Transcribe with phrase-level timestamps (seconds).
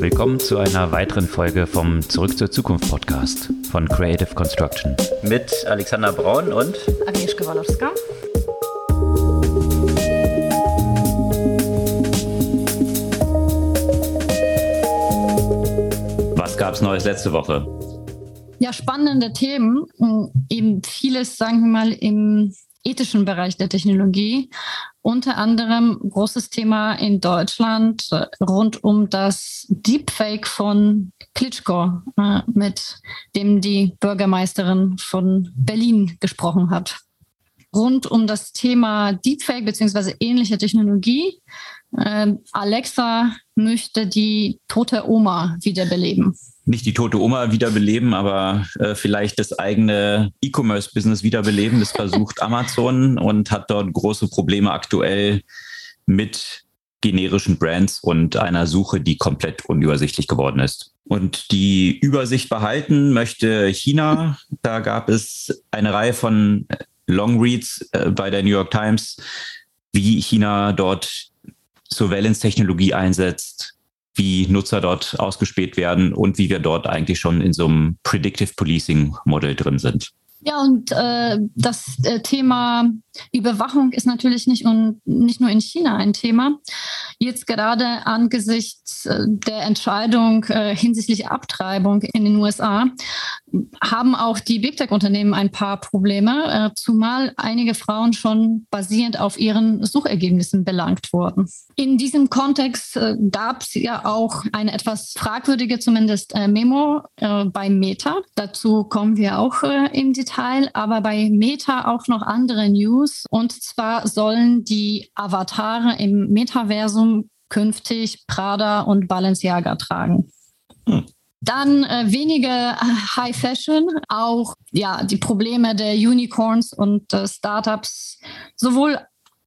[0.00, 4.96] Willkommen zu einer weiteren Folge vom Zurück zur Zukunft Podcast von Creative Construction.
[5.22, 7.92] Mit Alexander Braun und Agnieszka Walowska.
[16.36, 17.66] Was gab es Neues letzte Woche?
[18.58, 19.84] Ja, spannende Themen.
[20.50, 22.52] Eben vieles, sagen wir mal, im
[22.84, 24.50] ethischen Bereich der Technologie.
[25.06, 28.08] Unter anderem großes Thema in Deutschland
[28.40, 33.00] rund um das Deepfake von Klitschko, äh, mit
[33.36, 37.00] dem die Bürgermeisterin von Berlin gesprochen hat.
[37.76, 40.14] Rund um das Thema Deepfake bzw.
[40.20, 41.38] ähnliche Technologie.
[41.98, 46.34] Äh, Alexa möchte die tote Oma wiederbeleben
[46.66, 51.80] nicht die tote Oma wiederbeleben, aber äh, vielleicht das eigene E-Commerce-Business wiederbeleben.
[51.80, 55.42] Das versucht Amazon und hat dort große Probleme aktuell
[56.06, 56.64] mit
[57.00, 60.94] generischen Brands und einer Suche, die komplett unübersichtlich geworden ist.
[61.06, 64.38] Und die Übersicht behalten möchte China.
[64.62, 66.66] Da gab es eine Reihe von
[67.06, 69.18] Longreads äh, bei der New York Times,
[69.92, 71.28] wie China dort
[71.92, 73.73] Surveillance-Technologie einsetzt,
[74.14, 78.52] wie Nutzer dort ausgespäht werden und wie wir dort eigentlich schon in so einem Predictive
[78.56, 80.12] Policing Modell drin sind.
[80.46, 82.90] Ja, und äh, das äh, Thema
[83.32, 86.58] Überwachung ist natürlich nicht, un, nicht nur in China ein Thema.
[87.18, 92.84] Jetzt gerade angesichts äh, der Entscheidung äh, hinsichtlich Abtreibung in den USA
[93.82, 99.38] haben auch die Big Tech-Unternehmen ein paar Probleme, äh, zumal einige Frauen schon basierend auf
[99.38, 101.46] ihren Suchergebnissen belangt wurden.
[101.76, 107.44] In diesem Kontext äh, gab es ja auch eine etwas fragwürdige, zumindest äh, Memo äh,
[107.46, 108.16] bei Meta.
[108.34, 113.24] Dazu kommen wir auch äh, im Detail, aber bei Meta auch noch andere News.
[113.30, 120.30] Und zwar sollen die Avatare im Metaversum künftig Prada und Balenciaga tragen.
[120.88, 121.06] Hm.
[121.44, 122.76] Dann äh, weniger
[123.16, 128.18] High Fashion, auch ja die Probleme der Unicorns und äh, Startups
[128.56, 128.98] sowohl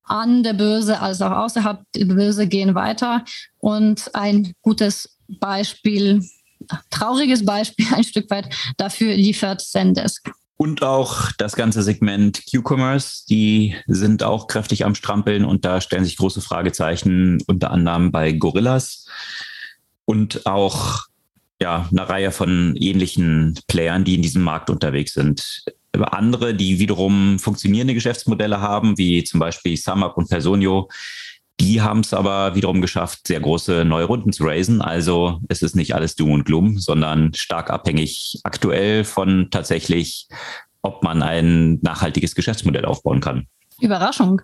[0.03, 3.23] an der Börse als auch außerhalb der Börse gehen weiter.
[3.57, 6.23] Und ein gutes Beispiel,
[6.89, 10.31] trauriges Beispiel ein Stück weit dafür liefert Zendesk.
[10.55, 16.03] Und auch das ganze Segment Q-Commerce, die sind auch kräftig am Strampeln und da stellen
[16.03, 19.05] sich große Fragezeichen, unter anderem bei Gorillas
[20.05, 21.07] und auch
[21.61, 25.65] ja, eine Reihe von ähnlichen Playern, die in diesem Markt unterwegs sind.
[25.93, 30.89] Andere, die wiederum funktionierende Geschäftsmodelle haben, wie zum Beispiel SumUp und Personio,
[31.59, 34.81] die haben es aber wiederum geschafft, sehr große neue Runden zu raisen.
[34.81, 40.27] Also es ist nicht alles Doom und Gloom, sondern stark abhängig aktuell von tatsächlich,
[40.83, 43.47] ob man ein nachhaltiges Geschäftsmodell aufbauen kann.
[43.79, 44.41] Überraschung.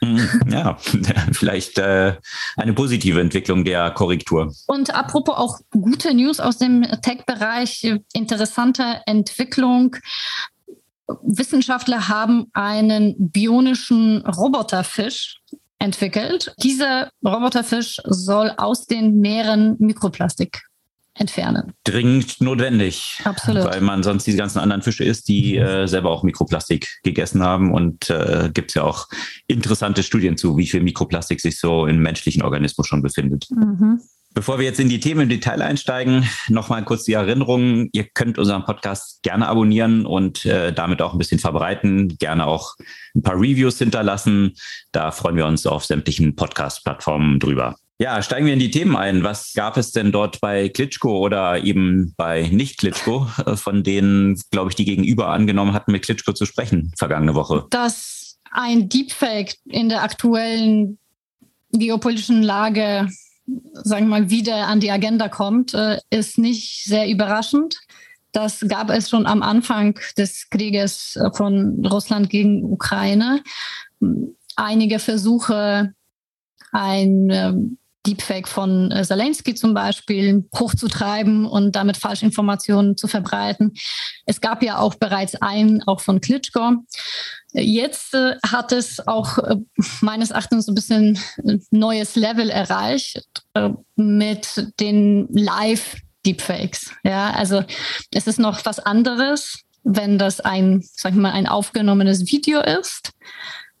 [0.00, 0.76] Mhm, ja,
[1.32, 2.14] vielleicht äh,
[2.56, 4.52] eine positive Entwicklung der Korrektur.
[4.66, 9.96] Und apropos auch gute News aus dem Tech-Bereich, interessante Entwicklung.
[11.22, 15.40] Wissenschaftler haben einen bionischen Roboterfisch
[15.78, 16.52] entwickelt.
[16.62, 20.67] Dieser Roboterfisch soll aus den Meeren Mikroplastik
[21.18, 21.72] entfernen.
[21.84, 23.20] Dringend notwendig.
[23.24, 23.64] Absolut.
[23.64, 27.72] Weil man sonst diese ganzen anderen Fische isst, die äh, selber auch Mikroplastik gegessen haben.
[27.72, 29.06] Und äh, gibt es ja auch
[29.46, 33.46] interessante Studien zu, wie viel Mikroplastik sich so im menschlichen Organismus schon befindet.
[33.50, 34.00] Mhm.
[34.34, 37.88] Bevor wir jetzt in die Themen im Detail einsteigen, nochmal kurz die Erinnerung.
[37.92, 42.16] Ihr könnt unseren Podcast gerne abonnieren und äh, damit auch ein bisschen verbreiten.
[42.18, 42.74] Gerne auch
[43.16, 44.52] ein paar Reviews hinterlassen.
[44.92, 47.76] Da freuen wir uns auf sämtlichen Podcast-Plattformen drüber.
[48.00, 49.24] Ja, steigen wir in die Themen ein.
[49.24, 54.70] Was gab es denn dort bei Klitschko oder eben bei Nicht-Klitschko, äh, von denen, glaube
[54.70, 57.66] ich, die Gegenüber angenommen hatten, mit Klitschko zu sprechen vergangene Woche?
[57.70, 60.98] Dass ein Deepfake in der aktuellen
[61.72, 63.08] geopolitischen Lage,
[63.72, 67.80] sagen wir mal, wieder an die Agenda kommt, äh, ist nicht sehr überraschend.
[68.30, 73.42] Das gab es schon am Anfang des Krieges von Russland gegen Ukraine.
[74.54, 75.94] Einige Versuche,
[76.72, 83.74] ein ähm, Deepfake von äh, Zelensky zum Beispiel hochzutreiben und damit Falschinformationen zu verbreiten.
[84.26, 86.76] Es gab ja auch bereits einen, auch von Klitschko.
[87.52, 89.56] Jetzt äh, hat es auch äh,
[90.00, 91.18] meines Erachtens ein bisschen
[91.70, 96.92] neues Level erreicht äh, mit den Live-Deepfakes.
[97.04, 97.62] Ja, also
[98.12, 103.12] es ist noch was anderes, wenn das ein, sag ich mal, ein aufgenommenes Video ist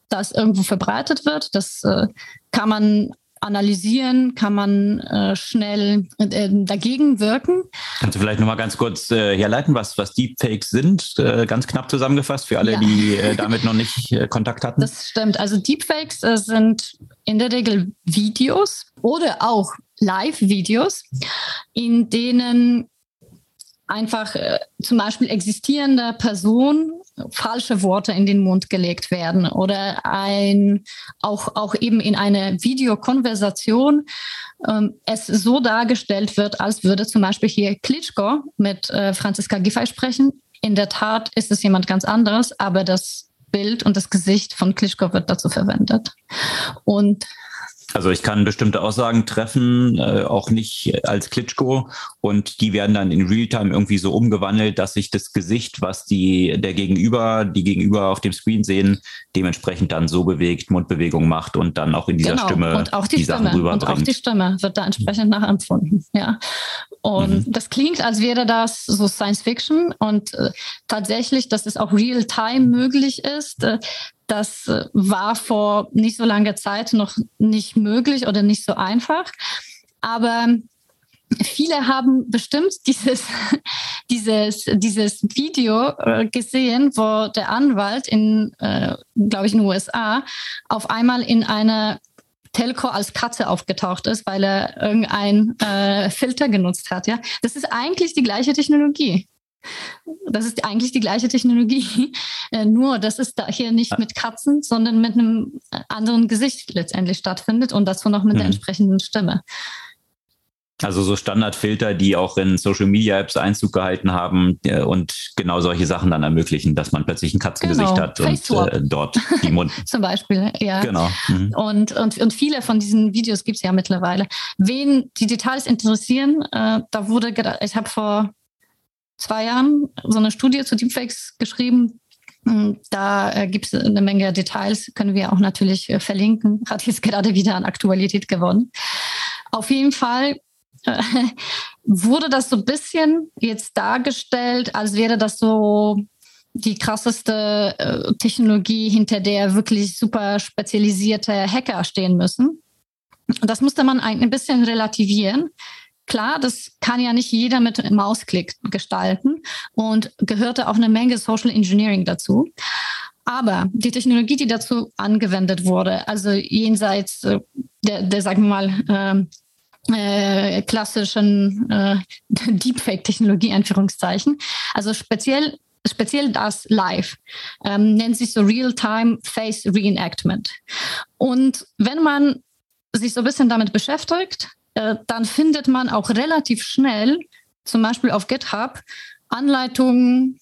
[0.08, 1.54] das irgendwo verbreitet wird.
[1.54, 2.06] Das äh,
[2.50, 3.10] kann man
[3.40, 7.64] analysieren, kann man äh, schnell äh, dagegen wirken.
[8.00, 11.90] Kannst du vielleicht nochmal ganz kurz äh, herleiten, was, was Deepfakes sind, äh, ganz knapp
[11.90, 12.80] zusammengefasst für alle, ja.
[12.80, 14.80] die äh, damit noch nicht äh, Kontakt hatten?
[14.80, 15.38] Das stimmt.
[15.38, 16.92] Also Deepfakes sind
[17.24, 21.04] in der Regel Videos oder auch Live-Videos,
[21.72, 22.88] in denen
[23.86, 24.36] einfach
[24.82, 26.97] zum Beispiel existierende Personen
[27.30, 30.84] falsche Worte in den Mund gelegt werden oder ein
[31.20, 34.04] auch auch eben in einer Videokonversation
[34.68, 39.86] ähm, es so dargestellt wird, als würde zum Beispiel hier Klitschko mit äh, Franziska Giffey
[39.86, 40.42] sprechen.
[40.60, 44.74] In der Tat ist es jemand ganz anderes, aber das Bild und das Gesicht von
[44.74, 46.12] Klitschko wird dazu verwendet.
[46.84, 47.24] Und
[47.94, 51.88] also ich kann bestimmte Aussagen treffen, äh, auch nicht als Klitschko
[52.20, 56.60] und die werden dann in Realtime irgendwie so umgewandelt, dass sich das Gesicht, was die
[56.60, 59.00] der Gegenüber, die Gegenüber auf dem Screen sehen,
[59.34, 62.46] dementsprechend dann so bewegt, Mundbewegung macht und dann auch in dieser genau.
[62.46, 63.44] Stimme und auch die, die Stimme.
[63.44, 63.82] Sachen rüberbringt.
[63.82, 66.04] Und auch die Stimme wird da entsprechend nachempfunden.
[66.12, 66.38] Ja.
[67.00, 67.52] Und mhm.
[67.52, 70.50] das klingt, als wäre das so Science Fiction und äh,
[70.88, 73.64] tatsächlich, dass es auch Real-Time möglich ist.
[73.64, 73.78] Äh,
[74.28, 79.32] das äh, war vor nicht so langer Zeit noch nicht möglich oder nicht so einfach.
[80.00, 80.46] Aber
[81.42, 83.24] viele haben bestimmt dieses,
[84.10, 90.22] dieses, dieses Video äh, gesehen, wo der Anwalt in, äh, glaube ich, in den USA
[90.68, 91.98] auf einmal in einer
[92.52, 97.06] Telco als Katze aufgetaucht ist, weil er irgendein äh, Filter genutzt hat.
[97.06, 99.28] Ja, das ist eigentlich die gleiche Technologie.
[100.30, 102.12] Das ist eigentlich die gleiche Technologie,
[102.52, 103.96] äh, nur dass es da hier nicht ah.
[103.98, 108.38] mit Katzen, sondern mit einem anderen Gesicht letztendlich stattfindet und dazu noch mit mhm.
[108.38, 109.42] der entsprechenden Stimme.
[110.80, 115.60] Also so Standardfilter, die auch in Social Media Apps Einzug gehalten haben äh, und genau
[115.60, 118.00] solche Sachen dann ermöglichen, dass man plötzlich ein Katzengesicht genau.
[118.00, 119.72] hat und äh, dort die Mund.
[119.86, 120.80] Zum Beispiel, ja.
[120.80, 121.10] Genau.
[121.26, 121.52] Mhm.
[121.56, 124.28] Und, und, und viele von diesen Videos gibt es ja mittlerweile.
[124.56, 128.30] Wen die Details interessieren, äh, da wurde, ich habe vor
[129.18, 132.00] zwei Jahren so eine Studie zu Deepfakes geschrieben.
[132.90, 136.62] Da äh, gibt es eine Menge Details, können wir auch natürlich äh, verlinken.
[136.70, 138.70] Hat jetzt gerade wieder an Aktualität gewonnen.
[139.50, 140.36] Auf jeden Fall
[140.84, 141.02] äh,
[141.82, 145.98] wurde das so ein bisschen jetzt dargestellt, als wäre das so
[146.54, 152.62] die krasseste Technologie, hinter der wirklich super spezialisierte Hacker stehen müssen.
[153.42, 155.50] Das musste man ein bisschen relativieren,
[156.08, 161.50] Klar, das kann ja nicht jeder mit Mausklick gestalten und gehörte auch eine Menge Social
[161.50, 162.50] Engineering dazu.
[163.24, 167.38] Aber die Technologie, die dazu angewendet wurde, also jenseits äh,
[167.84, 169.28] der, der sagen wir mal,
[169.88, 171.96] äh, äh, klassischen äh,
[172.28, 174.38] Deepfake-Technologie, Anführungszeichen,
[174.74, 177.16] also speziell speziell das Live,
[177.64, 180.50] ähm, nennt sich so Real-Time Face Reenactment.
[181.16, 182.42] Und wenn man
[182.94, 187.18] sich so ein bisschen damit beschäftigt, äh, dann findet man auch relativ schnell,
[187.64, 188.80] zum Beispiel auf GitHub,
[189.28, 190.38] Anleitungen,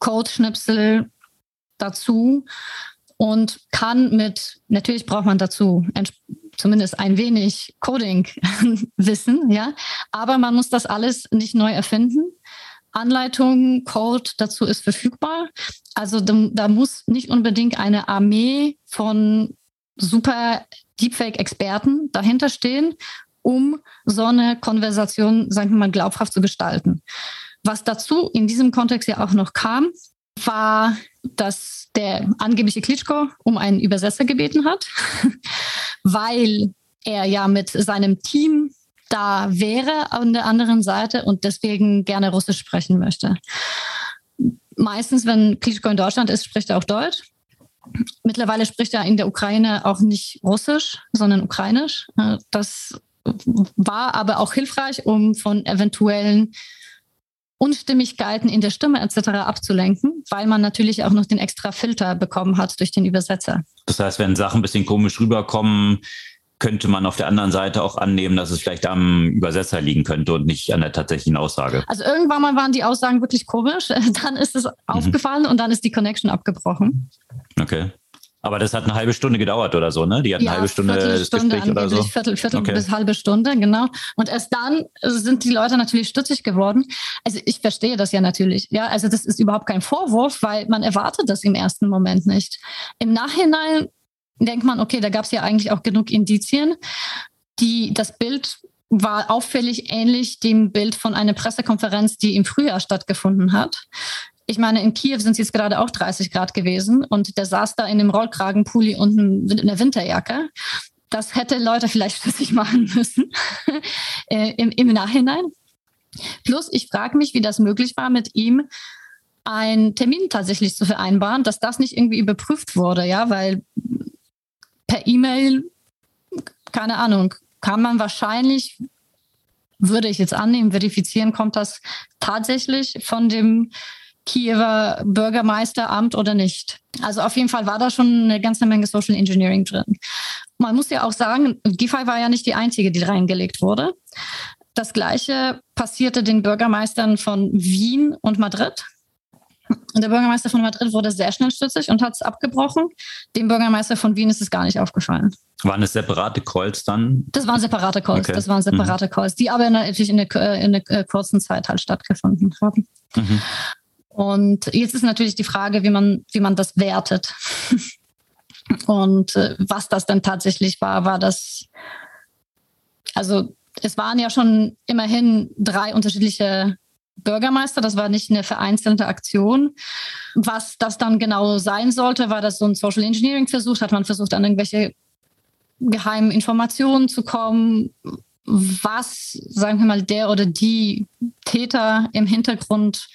[0.00, 1.08] Codeschnipsel
[1.78, 2.44] dazu
[3.16, 5.86] und kann mit, natürlich braucht man dazu
[6.56, 8.26] zumindest ein wenig Coding
[8.96, 9.72] wissen, ja,
[10.10, 12.32] aber man muss das alles nicht neu erfinden.
[12.90, 15.48] Anleitung, Code dazu ist verfügbar.
[15.94, 19.56] Also da, da muss nicht unbedingt eine Armee von
[19.96, 20.66] super
[21.00, 22.94] Deepfake-Experten dahinter stehen,
[23.44, 27.02] um so eine Konversation, sagen wir mal, glaubhaft zu gestalten.
[27.62, 29.90] Was dazu in diesem Kontext ja auch noch kam,
[30.44, 34.86] war, dass der angebliche Klitschko um einen Übersetzer gebeten hat,
[36.02, 36.74] weil
[37.04, 38.70] er ja mit seinem Team
[39.10, 43.36] da wäre an der anderen Seite und deswegen gerne Russisch sprechen möchte.
[44.76, 47.22] Meistens, wenn Klitschko in Deutschland ist, spricht er auch Deutsch.
[48.24, 52.08] Mittlerweile spricht er in der Ukraine auch nicht Russisch, sondern Ukrainisch.
[52.50, 52.98] Das
[53.76, 56.52] war aber auch hilfreich, um von eventuellen
[57.58, 59.28] Unstimmigkeiten in der Stimme etc.
[59.28, 63.62] abzulenken, weil man natürlich auch noch den extra Filter bekommen hat durch den Übersetzer.
[63.86, 66.00] Das heißt, wenn Sachen ein bisschen komisch rüberkommen,
[66.58, 70.34] könnte man auf der anderen Seite auch annehmen, dass es vielleicht am Übersetzer liegen könnte
[70.34, 71.84] und nicht an der tatsächlichen Aussage.
[71.88, 73.88] Also irgendwann mal waren die Aussagen wirklich komisch,
[74.22, 74.70] dann ist es mhm.
[74.86, 77.10] aufgefallen und dann ist die Connection abgebrochen.
[77.60, 77.92] Okay.
[78.44, 80.22] Aber das hat eine halbe Stunde gedauert oder so, ne?
[80.22, 82.02] Die hat ja, eine halbe Stunde das Gespräch oder so.
[82.02, 82.74] Viertel, Viertel okay.
[82.74, 83.86] bis halbe Stunde, genau.
[84.16, 86.84] Und erst dann sind die Leute natürlich stutzig geworden.
[87.24, 88.68] Also ich verstehe das ja natürlich.
[88.70, 92.60] Ja, also das ist überhaupt kein Vorwurf, weil man erwartet das im ersten Moment nicht.
[92.98, 93.88] Im Nachhinein
[94.38, 96.74] denkt man, okay, da gab es ja eigentlich auch genug Indizien.
[97.60, 98.58] Die, das Bild
[98.90, 103.86] war auffällig ähnlich dem Bild von einer Pressekonferenz, die im Frühjahr stattgefunden hat
[104.46, 107.76] ich meine, in Kiew sind es jetzt gerade auch 30 Grad gewesen und der saß
[107.76, 109.18] da in einem Rollkragenpulli und
[109.50, 110.50] einer Winterjacke.
[111.08, 113.30] Das hätte Leute vielleicht für sich machen müssen
[114.26, 115.44] äh, im, im Nachhinein.
[116.44, 118.68] Plus, ich frage mich, wie das möglich war, mit ihm
[119.44, 123.62] einen Termin tatsächlich zu vereinbaren, dass das nicht irgendwie überprüft wurde, ja, weil
[124.86, 125.70] per E-Mail,
[126.72, 128.78] keine Ahnung, kann man wahrscheinlich,
[129.78, 131.80] würde ich jetzt annehmen, verifizieren, kommt das
[132.20, 133.70] tatsächlich von dem
[134.26, 136.80] Kiewer Bürgermeisteramt oder nicht.
[137.02, 139.84] Also auf jeden Fall war da schon eine ganze Menge Social Engineering drin.
[140.58, 143.92] Man muss ja auch sagen, Giffey war ja nicht die einzige, die reingelegt wurde.
[144.74, 148.84] Das gleiche passierte den Bürgermeistern von Wien und Madrid.
[149.68, 152.88] Und der Bürgermeister von Madrid wurde sehr schnell stützig und hat es abgebrochen.
[153.36, 155.34] Dem Bürgermeister von Wien ist es gar nicht aufgefallen.
[155.62, 157.24] Waren es separate Calls dann?
[157.28, 158.28] Das waren separate Calls.
[158.28, 158.34] Okay.
[158.34, 159.10] Das waren separate mhm.
[159.10, 162.86] Calls, die aber natürlich in einer, in einer kurzen Zeit halt stattgefunden haben.
[163.16, 163.40] Mhm.
[164.14, 167.34] Und jetzt ist natürlich die Frage, wie man, wie man das wertet.
[168.86, 171.66] Und äh, was das denn tatsächlich war, war das,
[173.14, 176.78] also es waren ja schon immerhin drei unterschiedliche
[177.16, 179.74] Bürgermeister, das war nicht eine vereinzelte Aktion.
[180.36, 184.04] Was das dann genau sein sollte, war das so ein Social Engineering Versuch, hat man
[184.04, 184.94] versucht, an irgendwelche
[185.80, 187.92] geheimen Informationen zu kommen,
[188.44, 191.06] was, sagen wir mal, der oder die
[191.44, 193.08] Täter im Hintergrund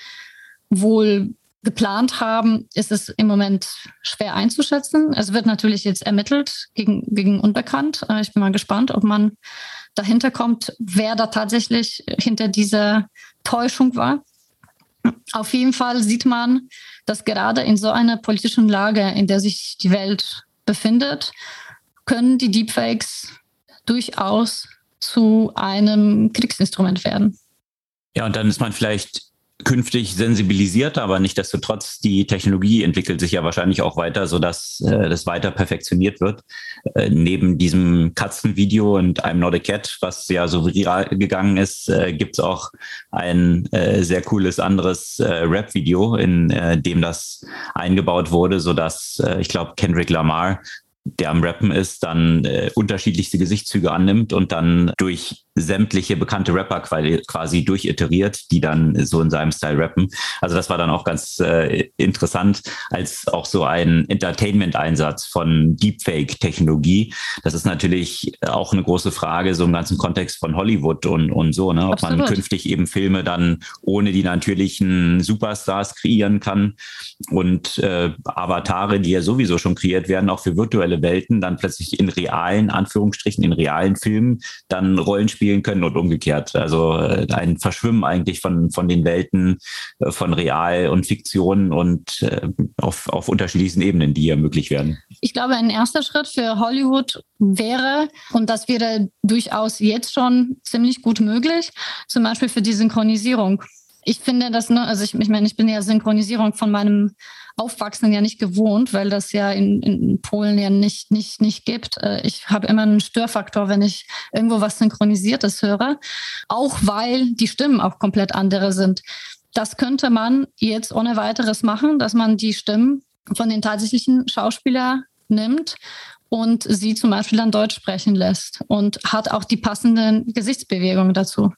[0.69, 1.33] wohl
[1.63, 3.67] geplant haben, ist es im Moment
[4.01, 5.13] schwer einzuschätzen.
[5.13, 8.05] Es wird natürlich jetzt ermittelt gegen, gegen Unbekannt.
[8.09, 9.33] Äh, ich bin mal gespannt, ob man
[9.95, 13.09] dahinter kommt, wer da tatsächlich hinter dieser
[13.43, 14.23] Täuschung war.
[15.33, 16.69] Auf jeden Fall sieht man,
[17.05, 21.31] dass gerade in so einer politischen Lage, in der sich die Welt befindet,
[22.05, 23.33] können die Deepfakes
[23.85, 24.67] durchaus
[24.99, 27.37] zu einem Kriegsinstrument werden.
[28.15, 29.28] Ja, und dann ist man vielleicht
[29.65, 34.81] künftig sensibilisierter, aber nicht desto trotz, die Technologie entwickelt sich ja wahrscheinlich auch weiter, sodass
[34.85, 36.41] äh, das weiter perfektioniert wird.
[36.95, 41.89] Äh, neben diesem Katzenvideo und I'm Not a Cat, was ja so viral gegangen ist,
[41.89, 42.71] äh, gibt's auch
[43.11, 49.41] ein äh, sehr cooles anderes äh, Rap-Video, in äh, dem das eingebaut wurde, sodass äh,
[49.41, 50.61] ich glaube Kendrick Lamar
[51.05, 56.81] der am Rappen ist, dann äh, unterschiedlichste Gesichtszüge annimmt und dann durch sämtliche bekannte Rapper
[56.81, 60.07] quasi durchiteriert, die dann so in seinem Style rappen.
[60.41, 67.13] Also das war dann auch ganz äh, interessant als auch so ein Entertainment-Einsatz von Deepfake-Technologie.
[67.43, 71.53] Das ist natürlich auch eine große Frage, so im ganzen Kontext von Hollywood und, und
[71.53, 71.85] so, ne?
[71.85, 72.19] ob Absolut.
[72.19, 76.75] man künftig eben Filme dann ohne die natürlichen Superstars kreieren kann
[77.31, 81.99] und äh, Avatare, die ja sowieso schon kreiert werden, auch für virtuelle Welten, dann plötzlich
[81.99, 86.55] in realen, Anführungsstrichen, in realen Filmen dann Rollenspiele spielen können und umgekehrt.
[86.55, 89.57] Also äh, ein Verschwimmen eigentlich von, von den Welten
[89.99, 94.99] äh, von Real und Fiktion und äh, auf, auf unterschiedlichsten Ebenen, die ja möglich werden.
[95.21, 101.01] Ich glaube, ein erster Schritt für Hollywood wäre, und das wäre durchaus jetzt schon ziemlich
[101.01, 101.71] gut möglich,
[102.07, 103.63] zum Beispiel für die Synchronisierung.
[104.03, 107.15] Ich finde das, ne, also ich, ich meine, ich bin ja Synchronisierung von meinem
[107.57, 111.97] Aufwachsen ja nicht gewohnt, weil das ja in, in Polen ja nicht, nicht, nicht gibt.
[111.97, 115.99] Äh, ich habe immer einen Störfaktor, wenn ich irgendwo was Synchronisiertes höre,
[116.47, 119.01] auch weil die Stimmen auch komplett andere sind.
[119.53, 123.03] Das könnte man jetzt ohne weiteres machen, dass man die Stimmen
[123.33, 125.75] von den tatsächlichen Schauspielern nimmt
[126.29, 131.51] und sie zum Beispiel dann Deutsch sprechen lässt und hat auch die passenden Gesichtsbewegungen dazu.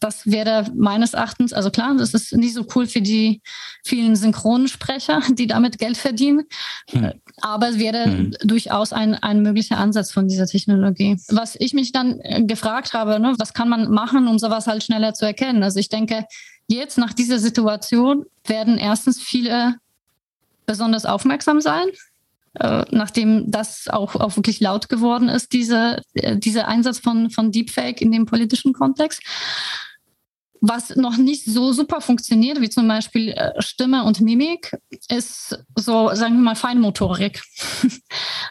[0.00, 3.42] Das wäre meines Erachtens, also klar, das ist nicht so cool für die
[3.84, 6.44] vielen Synchronsprecher, die damit Geld verdienen,
[6.88, 7.12] hm.
[7.42, 8.34] aber es wäre hm.
[8.42, 11.18] durchaus ein, ein möglicher Ansatz von dieser Technologie.
[11.28, 14.82] Was ich mich dann äh, gefragt habe, ne, was kann man machen, um sowas halt
[14.82, 15.62] schneller zu erkennen?
[15.62, 16.24] Also ich denke,
[16.68, 19.74] jetzt nach dieser Situation werden erstens viele
[20.64, 21.88] besonders aufmerksam sein
[22.54, 27.52] äh, nachdem das auch, auch wirklich laut geworden ist, diese, äh, dieser Einsatz von, von
[27.52, 29.22] Deepfake in dem politischen Kontext.
[30.62, 34.76] Was noch nicht so super funktioniert, wie zum Beispiel äh, Stimme und Mimik,
[35.08, 37.42] ist so, sagen wir mal, Feinmotorik.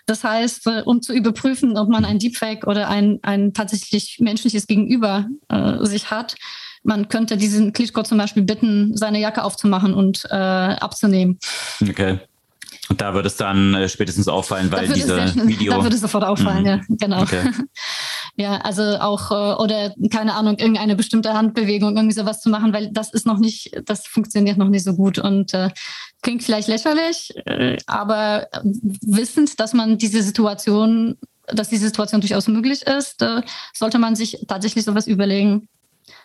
[0.05, 5.27] Das heißt, um zu überprüfen, ob man ein Deepfake oder ein, ein tatsächlich menschliches Gegenüber
[5.49, 6.35] äh, sich hat,
[6.81, 11.37] man könnte diesen Klitschko zum Beispiel bitten, seine Jacke aufzumachen und äh, abzunehmen.
[11.87, 12.19] Okay.
[12.89, 15.15] Und da wird es dann äh, spätestens auffallen, weil diese
[15.47, 15.73] Video.
[15.73, 16.67] Da würde es sofort auffallen, mhm.
[16.67, 17.21] ja, genau.
[17.21, 17.51] Okay.
[18.35, 22.89] ja, also auch, äh, oder keine Ahnung, irgendeine bestimmte Handbewegung, irgendwie sowas zu machen, weil
[22.91, 25.69] das ist noch nicht, das funktioniert noch nicht so gut und äh,
[26.23, 31.17] klingt vielleicht lächerlich, äh, aber wissend, dass man diese Situation,
[31.47, 33.43] dass diese Situation durchaus möglich ist, äh,
[33.73, 35.67] sollte man sich tatsächlich sowas überlegen.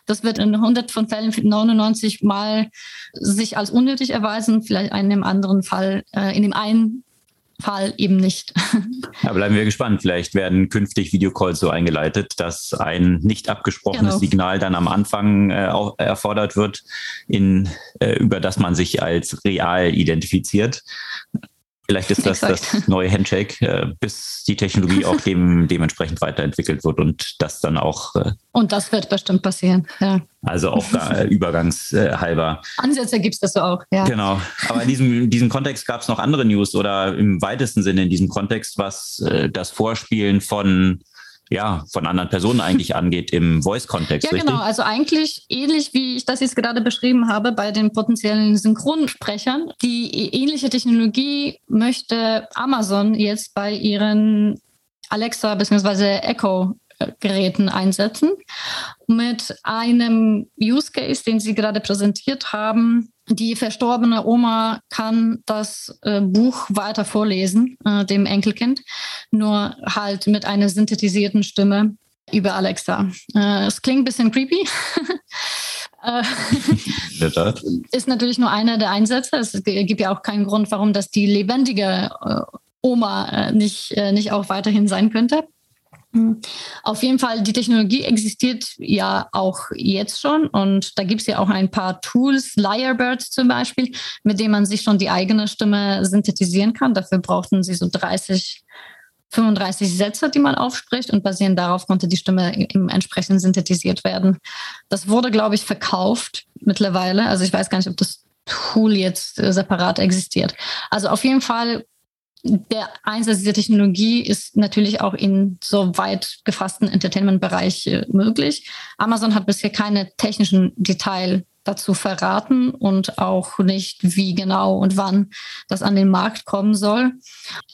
[0.06, 2.68] Das wird in 100 von Fällen 99 Mal
[3.12, 7.04] sich als unnötig erweisen, vielleicht in einem anderen Fall, äh, in dem einen
[7.60, 8.52] Fall eben nicht.
[9.22, 10.02] Ja, bleiben wir gespannt.
[10.02, 14.18] Vielleicht werden künftig Videocalls so eingeleitet, dass ein nicht abgesprochenes genau.
[14.18, 16.82] Signal dann am Anfang äh, auch erfordert wird,
[17.28, 17.68] in,
[18.00, 20.82] äh, über das man sich als real identifiziert.
[21.86, 26.98] Vielleicht ist das das neue Handshake, äh, bis die Technologie auch dem, dementsprechend weiterentwickelt wird
[26.98, 28.14] und das dann auch.
[28.14, 30.20] Äh, und das wird bestimmt passieren, ja.
[30.42, 32.62] Also auch äh, übergangshalber.
[32.78, 34.04] Ansätze gibt es das auch, ja.
[34.04, 34.40] Genau.
[34.68, 38.04] Aber in diesem, in diesem Kontext gab es noch andere News oder im weitesten Sinne
[38.04, 39.22] in diesem Kontext, was
[39.52, 41.00] das Vorspielen von
[41.50, 44.24] ja, von anderen Personen eigentlich angeht im Voice-Kontext.
[44.24, 44.50] Ja, richtig?
[44.50, 44.62] genau.
[44.62, 49.70] Also eigentlich ähnlich, wie ich das jetzt gerade beschrieben habe bei den potenziellen Synchronsprechern.
[49.82, 54.60] Die ähnliche Technologie möchte Amazon jetzt bei ihren
[55.10, 56.18] Alexa bzw.
[56.18, 56.74] Echo
[57.20, 58.32] Geräten einsetzen.
[59.06, 66.20] Mit einem Use Case, den Sie gerade präsentiert haben, die verstorbene Oma kann das äh,
[66.20, 68.82] Buch weiter vorlesen, äh, dem Enkelkind,
[69.30, 71.96] nur halt mit einer synthetisierten Stimme
[72.32, 73.10] über Alexa.
[73.34, 74.66] Äh, es klingt ein bisschen creepy.
[76.06, 76.22] Äh,
[77.92, 79.36] ist natürlich nur einer der Einsätze.
[79.38, 82.40] Es gibt ja auch keinen Grund, warum das die lebendige äh,
[82.82, 85.48] Oma äh, nicht, nicht auch weiterhin sein könnte.
[86.14, 86.40] Hm.
[86.84, 91.40] Auf jeden Fall, die Technologie existiert ja auch jetzt schon und da gibt es ja
[91.40, 93.92] auch ein paar Tools, Lyrebird zum Beispiel,
[94.22, 96.94] mit denen man sich schon die eigene Stimme synthetisieren kann.
[96.94, 98.62] Dafür brauchten sie so 30,
[99.30, 104.38] 35 Sätze, die man aufspricht und basierend darauf konnte die Stimme im entsprechend synthetisiert werden.
[104.88, 107.26] Das wurde, glaube ich, verkauft mittlerweile.
[107.26, 110.54] Also ich weiß gar nicht, ob das Tool jetzt äh, separat existiert.
[110.90, 111.84] Also auf jeden Fall
[112.44, 118.70] der Einsatz dieser Technologie ist natürlich auch in so weit gefassten Entertainment-Bereich äh, möglich.
[118.98, 125.30] Amazon hat bisher keine technischen Details dazu verraten und auch nicht, wie genau und wann
[125.68, 127.12] das an den Markt kommen soll.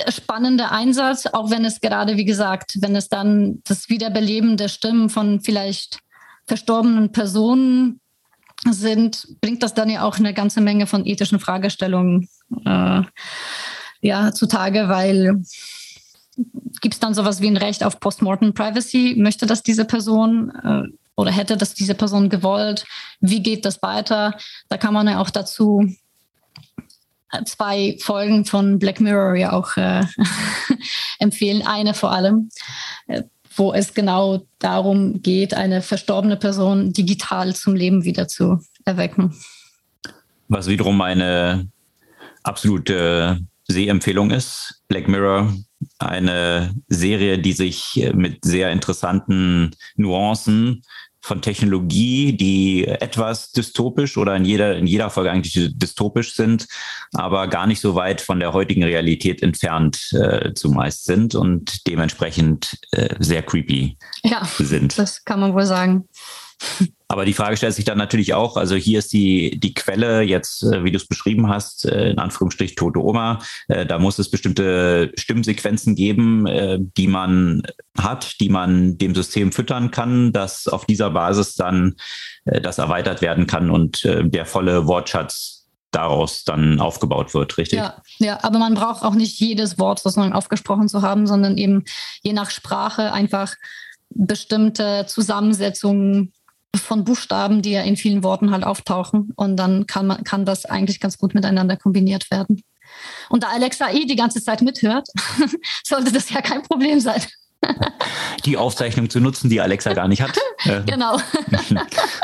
[0.08, 5.10] Spannender Einsatz, auch wenn es gerade, wie gesagt, wenn es dann das Wiederbeleben der Stimmen
[5.10, 5.98] von vielleicht
[6.46, 8.00] verstorbenen Personen
[8.70, 12.28] sind, bringt das dann ja auch eine ganze Menge von ethischen Fragestellungen.
[12.64, 13.02] Äh,
[14.00, 15.42] ja, zutage, weil
[16.80, 19.14] gibt es dann sowas wie ein Recht auf Postmortem Privacy?
[19.18, 22.86] Möchte das diese Person äh, oder hätte das diese Person gewollt?
[23.20, 24.34] Wie geht das weiter?
[24.68, 25.86] Da kann man ja auch dazu
[27.30, 30.04] äh, zwei Folgen von Black Mirror ja auch äh,
[31.18, 31.66] empfehlen.
[31.66, 32.50] Eine vor allem,
[33.06, 33.22] äh,
[33.54, 39.34] wo es genau darum geht, eine verstorbene Person digital zum Leben wieder zu erwecken.
[40.48, 41.68] Was wiederum eine
[42.42, 44.82] absolute Sehempfehlung ist.
[44.88, 45.54] Black Mirror,
[45.98, 50.82] eine Serie, die sich mit sehr interessanten Nuancen
[51.22, 56.66] von Technologie, die etwas dystopisch oder in jeder, in jeder Folge eigentlich dystopisch sind,
[57.12, 62.78] aber gar nicht so weit von der heutigen Realität entfernt äh, zumeist sind und dementsprechend
[62.92, 64.98] äh, sehr creepy ja, sind.
[64.98, 66.08] Das kann man wohl sagen.
[67.08, 70.62] Aber die Frage stellt sich dann natürlich auch, also hier ist die, die Quelle jetzt,
[70.62, 73.40] äh, wie du es beschrieben hast, äh, in Anführungsstrich tote Oma.
[73.66, 76.46] Äh, da muss es bestimmte Stimmsequenzen geben,
[76.96, 77.62] die man
[77.98, 81.96] hat, die man dem System füttern kann, dass auf dieser Basis dann
[82.44, 87.78] das erweitert werden kann und der volle Wortschatz daraus dann aufgebaut wird, richtig?
[87.78, 91.84] Ja, ja, aber man braucht auch nicht jedes Wort sozusagen aufgesprochen zu haben, sondern eben
[92.22, 93.54] je nach Sprache einfach
[94.10, 96.32] bestimmte Zusammensetzungen
[96.76, 99.32] von Buchstaben, die ja in vielen Worten halt auftauchen.
[99.36, 102.62] Und dann kann man, kann das eigentlich ganz gut miteinander kombiniert werden.
[103.28, 105.08] Und da Alexa eh die ganze Zeit mithört,
[105.84, 107.22] sollte das ja kein Problem sein.
[108.44, 110.38] die Aufzeichnung zu nutzen, die Alexa gar nicht hat.
[110.86, 111.18] genau.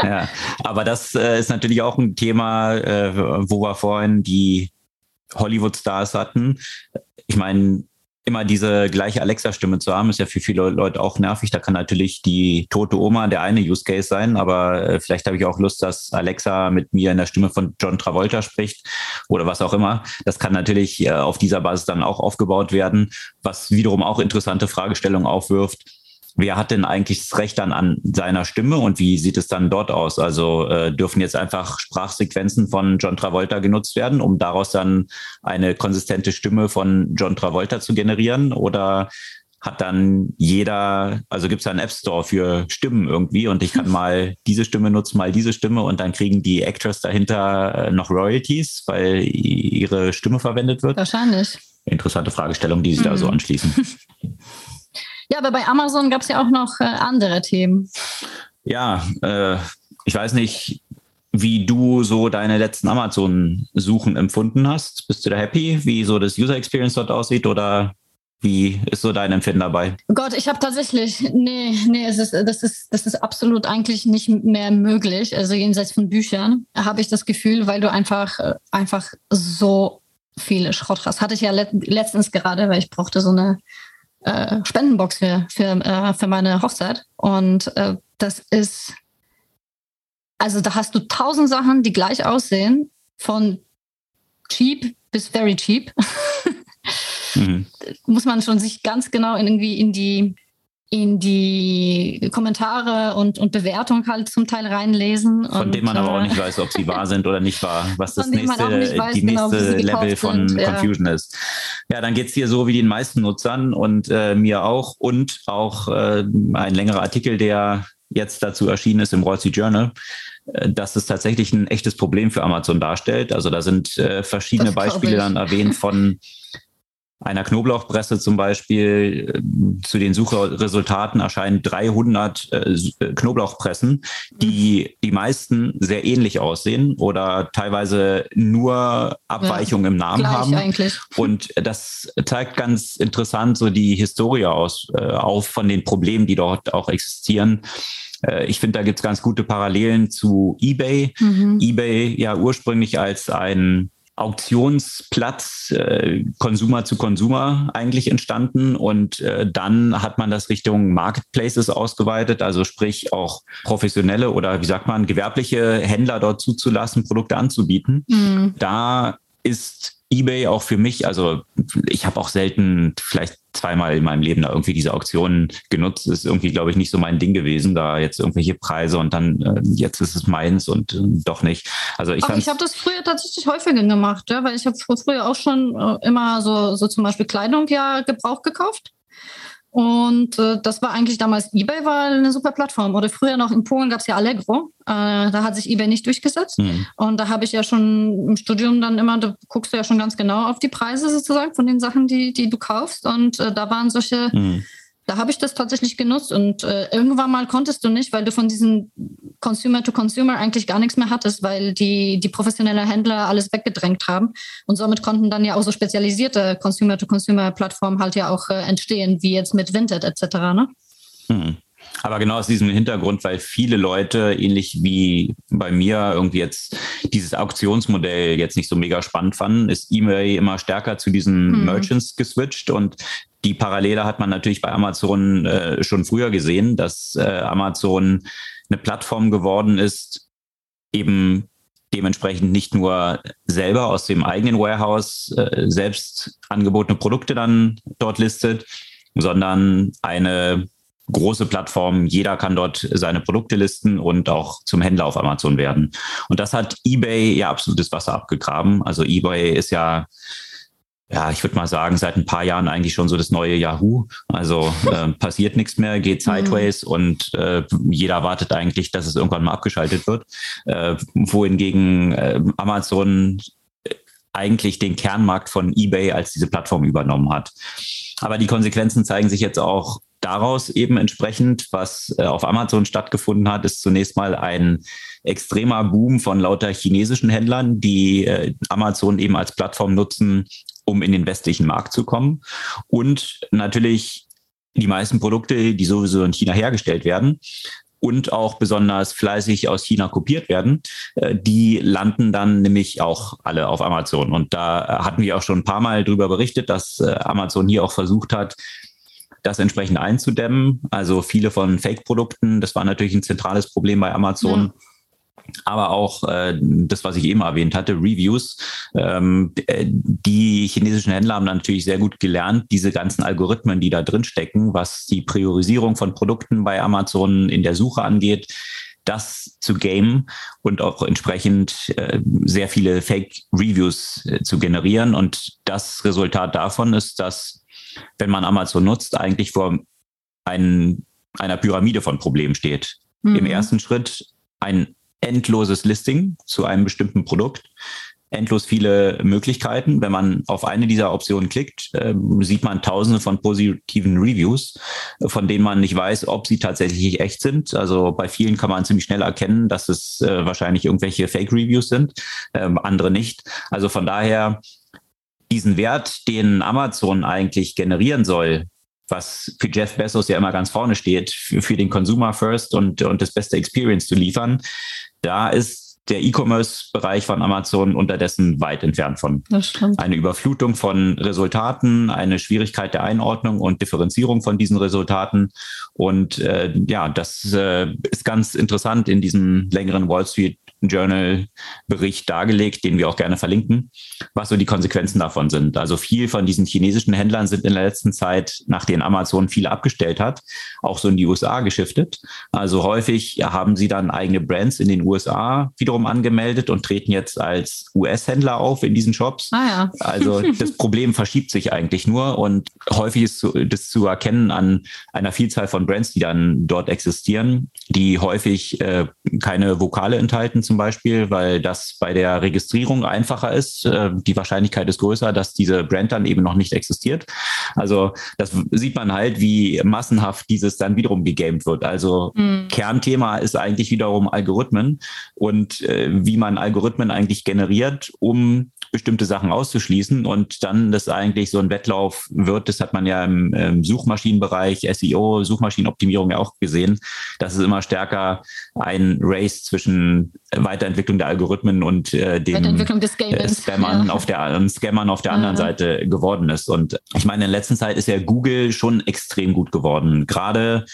[0.02, 0.28] ja,
[0.64, 4.70] aber das äh, ist natürlich auch ein Thema, äh, wo wir vorhin die
[5.34, 6.58] Hollywood-Stars hatten.
[7.26, 7.84] Ich meine,
[8.26, 11.50] immer diese gleiche Alexa-Stimme zu haben, ist ja für viele Leute auch nervig.
[11.52, 15.36] Da kann natürlich die tote Oma der eine Use Case sein, aber äh, vielleicht habe
[15.36, 18.84] ich auch Lust, dass Alexa mit mir in der Stimme von John Travolta spricht
[19.28, 20.02] oder was auch immer.
[20.24, 23.10] Das kann natürlich äh, auf dieser Basis dann auch aufgebaut werden,
[23.42, 25.95] was wiederum auch interessante Fragestellungen aufwirft
[26.36, 29.70] wer hat denn eigentlich das Recht dann an seiner Stimme und wie sieht es dann
[29.70, 30.18] dort aus?
[30.18, 35.06] Also äh, dürfen jetzt einfach Sprachsequenzen von John Travolta genutzt werden, um daraus dann
[35.42, 38.52] eine konsistente Stimme von John Travolta zu generieren?
[38.52, 39.08] Oder
[39.60, 43.88] hat dann jeder, also gibt es einen App Store für Stimmen irgendwie und ich kann
[43.90, 48.10] mal diese Stimme nutzen, mal diese Stimme und dann kriegen die Actors dahinter äh, noch
[48.10, 50.96] Royalties, weil ihre Stimme verwendet wird?
[50.96, 51.58] Wahrscheinlich.
[51.84, 53.10] Interessante Fragestellung, die sich mhm.
[53.10, 53.74] da so anschließen.
[55.30, 57.90] Ja, aber bei Amazon gab es ja auch noch äh, andere Themen.
[58.64, 59.56] Ja, äh,
[60.04, 60.82] ich weiß nicht,
[61.32, 65.06] wie du so deine letzten Amazon-Suchen empfunden hast.
[65.08, 67.94] Bist du da happy, wie so das User Experience dort aussieht oder
[68.40, 69.96] wie ist so dein Empfinden dabei?
[70.14, 74.28] Gott, ich habe tatsächlich, nee, nee, es ist, das, ist, das ist absolut eigentlich nicht
[74.28, 75.36] mehr möglich.
[75.36, 80.02] Also jenseits von Büchern habe ich das Gefühl, weil du einfach, äh, einfach so
[80.38, 81.20] viele Schrott hast.
[81.20, 83.58] Hatte ich ja let letztens gerade, weil ich brauchte so eine
[84.20, 87.04] äh, Spendenbox für, für, äh, für meine Hochzeit.
[87.16, 88.94] Und äh, das ist,
[90.38, 93.58] also da hast du tausend Sachen, die gleich aussehen, von
[94.48, 95.92] cheap bis very cheap.
[97.34, 97.66] mhm.
[98.06, 100.36] Muss man schon sich ganz genau irgendwie in die
[100.88, 105.44] in die Kommentare und, und Bewertung halt zum Teil reinlesen.
[105.44, 107.88] Von und, denen man aber auch nicht weiß, ob sie wahr sind oder nicht wahr,
[107.96, 111.14] was das nächste, weiß, die genau, nächste Level von sind, Confusion ja.
[111.14, 111.36] ist.
[111.90, 115.88] Ja, dann geht's hier so wie den meisten Nutzern und äh, mir auch und auch
[115.88, 119.90] äh, ein längerer Artikel, der jetzt dazu erschienen ist im Wall Street Journal,
[120.52, 123.32] äh, dass es tatsächlich ein echtes Problem für Amazon darstellt.
[123.32, 126.20] Also da sind äh, verschiedene Beispiele dann erwähnt von
[127.20, 134.02] einer Knoblauchpresse zum Beispiel äh, zu den Suchresultaten erscheinen 300 äh, äh, Knoblauchpressen,
[134.32, 140.54] die die meisten sehr ähnlich aussehen oder teilweise nur Abweichungen ja, im Namen haben.
[140.54, 140.98] Eigentlich.
[141.16, 146.34] Und das zeigt ganz interessant so die Historie aus, äh, auf von den Problemen, die
[146.34, 147.62] dort auch existieren.
[148.26, 151.14] Äh, ich finde, da gibt es ganz gute Parallelen zu eBay.
[151.18, 151.60] Mhm.
[151.60, 160.02] eBay ja ursprünglich als ein Auktionsplatz äh, Consumer zu Consumer eigentlich entstanden und äh, dann
[160.02, 165.80] hat man das Richtung Marketplaces ausgeweitet, also sprich auch professionelle oder wie sagt man gewerbliche
[165.80, 168.04] Händler dort zuzulassen, Produkte anzubieten.
[168.08, 168.54] Mhm.
[168.58, 171.42] Da ist eBay auch für mich, also
[171.88, 176.06] ich habe auch selten, vielleicht zweimal in meinem Leben da irgendwie diese Auktionen genutzt.
[176.06, 179.12] Das ist irgendwie, glaube ich, nicht so mein Ding gewesen, da jetzt irgendwelche Preise und
[179.14, 181.68] dann äh, jetzt ist es meins und äh, doch nicht.
[181.96, 185.34] Also ich, ich habe das früher tatsächlich häufiger gemacht, ja, weil ich habe früher auch
[185.34, 188.92] schon äh, immer so, so zum Beispiel Kleidung ja Gebrauch gekauft.
[189.76, 192.94] Und äh, das war eigentlich damals eBay war eine super Plattform.
[192.94, 194.72] Oder früher noch in Polen gab es ja Allegro.
[194.86, 196.58] Äh, da hat sich eBay nicht durchgesetzt.
[196.58, 196.86] Mhm.
[196.96, 199.98] Und da habe ich ja schon im Studium dann immer, da guckst du ja schon
[199.98, 203.04] ganz genau auf die Preise sozusagen von den Sachen, die, die du kaufst.
[203.04, 204.64] Und äh, da waren solche mhm
[205.06, 208.32] da habe ich das tatsächlich genutzt und äh, irgendwann mal konntest du nicht, weil du
[208.32, 208.90] von diesem
[209.38, 214.08] Consumer to Consumer eigentlich gar nichts mehr hattest, weil die, die professionelle Händler alles weggedrängt
[214.08, 214.32] haben
[214.66, 218.48] und somit konnten dann ja auch so spezialisierte Consumer to Consumer Plattformen halt ja auch
[218.48, 220.34] äh, entstehen, wie jetzt mit Vinted etc.
[220.34, 220.68] Ne?
[221.28, 221.56] Hm.
[222.02, 227.32] Aber genau aus diesem Hintergrund, weil viele Leute, ähnlich wie bei mir, irgendwie jetzt dieses
[227.32, 231.64] Auktionsmodell jetzt nicht so mega spannend fanden, ist E-Mail immer stärker zu diesen hm.
[231.64, 232.96] Merchants geswitcht und
[233.46, 238.24] die Parallele hat man natürlich bei Amazon äh, schon früher gesehen, dass äh, Amazon
[238.68, 240.28] eine Plattform geworden ist,
[240.92, 241.48] eben
[241.94, 248.66] dementsprechend nicht nur selber aus dem eigenen Warehouse äh, selbst angebotene Produkte dann dort listet,
[249.14, 250.66] sondern eine
[251.12, 252.06] große Plattform.
[252.06, 255.92] Jeder kann dort seine Produkte listen und auch zum Händler auf Amazon werden.
[256.28, 258.82] Und das hat eBay ja absolutes Wasser abgegraben.
[258.82, 260.08] Also eBay ist ja
[261.08, 264.06] ja, ich würde mal sagen, seit ein paar Jahren eigentlich schon so das neue Yahoo.
[264.28, 266.32] Also äh, passiert nichts mehr, geht mhm.
[266.32, 266.90] sideways mhm.
[266.90, 270.24] und äh, jeder wartet eigentlich, dass es irgendwann mal abgeschaltet wird.
[270.66, 273.40] Äh, wohingegen äh, Amazon
[274.32, 277.52] eigentlich den Kernmarkt von eBay als diese Plattform übernommen hat.
[278.20, 283.48] Aber die Konsequenzen zeigen sich jetzt auch daraus eben entsprechend, was äh, auf Amazon stattgefunden
[283.50, 284.78] hat, ist zunächst mal ein
[285.22, 290.46] extremer Boom von lauter chinesischen Händlern, die äh, Amazon eben als Plattform nutzen,
[290.86, 292.40] um in den westlichen Markt zu kommen.
[292.86, 294.26] Und natürlich
[294.74, 297.40] die meisten Produkte, die sowieso in China hergestellt werden
[297.98, 300.82] und auch besonders fleißig aus China kopiert werden,
[301.16, 304.32] äh, die landen dann nämlich auch alle auf Amazon.
[304.32, 307.84] Und da hatten wir auch schon ein paar Mal darüber berichtet, dass äh, Amazon hier
[307.84, 308.54] auch versucht hat,
[309.42, 310.82] das entsprechend einzudämmen.
[310.90, 314.72] Also viele von Fake-Produkten, das war natürlich ein zentrales Problem bei Amazon.
[314.74, 314.85] Ja
[315.64, 318.56] aber auch äh, das, was ich eben erwähnt hatte, Reviews.
[318.94, 324.02] Ähm, äh, die chinesischen Händler haben natürlich sehr gut gelernt, diese ganzen Algorithmen, die da
[324.02, 328.46] drin stecken, was die Priorisierung von Produkten bei Amazon in der Suche angeht,
[329.04, 330.26] das zu gamen
[330.62, 335.14] und auch entsprechend äh, sehr viele Fake-Reviews äh, zu generieren.
[335.14, 337.64] Und das Resultat davon ist, dass,
[338.18, 339.78] wenn man Amazon nutzt, eigentlich vor
[340.44, 341.06] einen,
[341.38, 342.98] einer Pyramide von Problemen steht.
[343.22, 343.36] Mhm.
[343.36, 344.26] Im ersten Schritt
[344.60, 347.70] ein endloses Listing zu einem bestimmten Produkt,
[348.30, 350.00] endlos viele Möglichkeiten.
[350.00, 354.78] Wenn man auf eine dieser Optionen klickt, äh, sieht man tausende von positiven Reviews,
[355.26, 357.74] von denen man nicht weiß, ob sie tatsächlich echt sind.
[357.74, 362.14] Also bei vielen kann man ziemlich schnell erkennen, dass es äh, wahrscheinlich irgendwelche Fake-Reviews sind,
[362.52, 363.42] äh, andere nicht.
[363.70, 364.60] Also von daher
[365.50, 368.64] diesen Wert, den Amazon eigentlich generieren soll,
[369.08, 373.02] was für Jeff Bezos ja immer ganz vorne steht, für, für den Consumer First und,
[373.02, 374.60] und das beste Experience zu liefern,
[375.22, 379.42] da ist der E-Commerce-Bereich von Amazon unterdessen weit entfernt von.
[379.96, 385.50] Eine Überflutung von Resultaten, eine Schwierigkeit der Einordnung und Differenzierung von diesen Resultaten.
[385.94, 392.84] Und äh, ja, das äh, ist ganz interessant in diesem längeren Wall Street Journal-Bericht dargelegt,
[392.84, 393.90] den wir auch gerne verlinken,
[394.34, 395.76] was so die Konsequenzen davon sind.
[395.76, 400.20] Also viel von diesen chinesischen Händlern sind in der letzten Zeit, nachdem Amazon viele abgestellt
[400.20, 400.42] hat,
[400.82, 402.18] auch so in die USA geschiftet.
[402.52, 407.40] Also häufig haben sie dann eigene Brands in den USA wiederum angemeldet und treten jetzt
[407.40, 409.50] als US-Händler auf in diesen Shops.
[409.52, 409.90] Ah, ja.
[410.00, 415.32] also das Problem verschiebt sich eigentlich nur und häufig ist das zu erkennen an einer
[415.32, 419.06] Vielzahl von Brands, die dann dort existieren, die häufig äh,
[419.40, 423.86] keine Vokale enthalten zum Beispiel, weil das bei der Registrierung einfacher ist.
[423.86, 427.26] Äh, die Wahrscheinlichkeit ist größer, dass diese Brand dann eben noch nicht existiert.
[427.74, 431.84] Also das sieht man halt, wie massenhaft dieses dann wiederum gegamed wird.
[431.84, 432.68] Also mhm.
[432.68, 435.00] Kernthema ist eigentlich wiederum Algorithmen
[435.34, 441.50] und äh, wie man Algorithmen eigentlich generiert, um bestimmte Sachen auszuschließen und dann das eigentlich
[441.50, 446.54] so ein Wettlauf wird, das hat man ja im, im Suchmaschinenbereich, SEO, Suchmaschinenoptimierung ja auch
[446.60, 446.98] gesehen,
[447.38, 448.42] dass es immer stärker
[448.74, 450.32] ein Race zwischen
[450.64, 454.12] Weiterentwicklung der Algorithmen und äh, äh, Spammern ja.
[454.12, 455.62] auf der Scammern auf der anderen ja.
[455.62, 456.68] Seite geworden ist.
[456.68, 460.26] Und ich meine, in letzter Zeit ist ja Google schon extrem gut geworden.
[460.26, 460.84] Gerade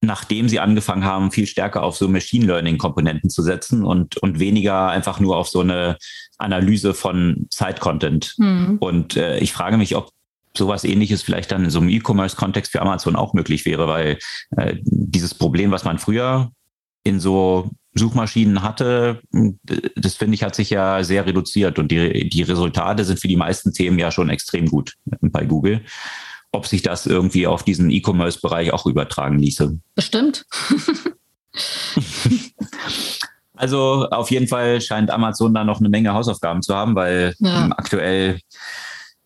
[0.00, 4.38] nachdem sie angefangen haben, viel stärker auf so Machine Learning Komponenten zu setzen und, und
[4.38, 5.96] weniger einfach nur auf so eine
[6.38, 8.34] Analyse von Site-Content.
[8.38, 8.76] Mhm.
[8.78, 10.10] Und äh, ich frage mich, ob
[10.56, 14.18] sowas ähnliches vielleicht dann in so einem E-Commerce-Kontext für Amazon auch möglich wäre, weil
[14.56, 16.50] äh, dieses Problem, was man früher
[17.04, 19.20] in so Suchmaschinen hatte,
[19.96, 23.36] das finde ich, hat sich ja sehr reduziert und die, die Resultate sind für die
[23.36, 25.82] meisten Themen ja schon extrem gut bei Google.
[26.50, 29.78] Ob sich das irgendwie auf diesen E-Commerce-Bereich auch übertragen ließe.
[29.94, 30.46] Bestimmt.
[33.54, 37.68] also auf jeden Fall scheint Amazon da noch eine Menge Hausaufgaben zu haben, weil ja.
[37.76, 38.40] aktuell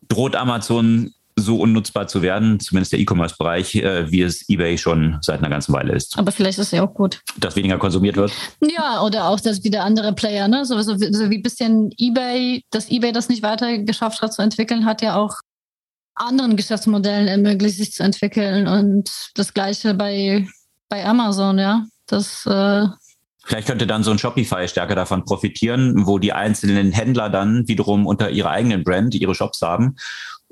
[0.09, 5.39] droht Amazon so unnutzbar zu werden, zumindest der E-Commerce-Bereich, äh, wie es eBay schon seit
[5.39, 6.19] einer ganzen Weile ist.
[6.19, 7.21] Aber vielleicht ist es ja auch gut.
[7.39, 8.33] Dass weniger konsumiert wird?
[8.61, 10.65] Ja, oder auch, dass wieder andere Player, ne?
[10.65, 14.43] So, so, so wie ein bisschen eBay, dass eBay das nicht weiter geschafft hat zu
[14.43, 15.37] entwickeln, hat ja auch
[16.15, 18.67] anderen Geschäftsmodellen ermöglicht, sich zu entwickeln.
[18.67, 20.47] Und das gleiche bei,
[20.89, 21.87] bei Amazon, ja.
[22.07, 22.87] Das äh,
[23.45, 28.07] Vielleicht könnte dann so ein Shopify stärker davon profitieren, wo die einzelnen Händler dann wiederum
[28.07, 29.97] unter ihrer eigenen Brand ihre Shops haben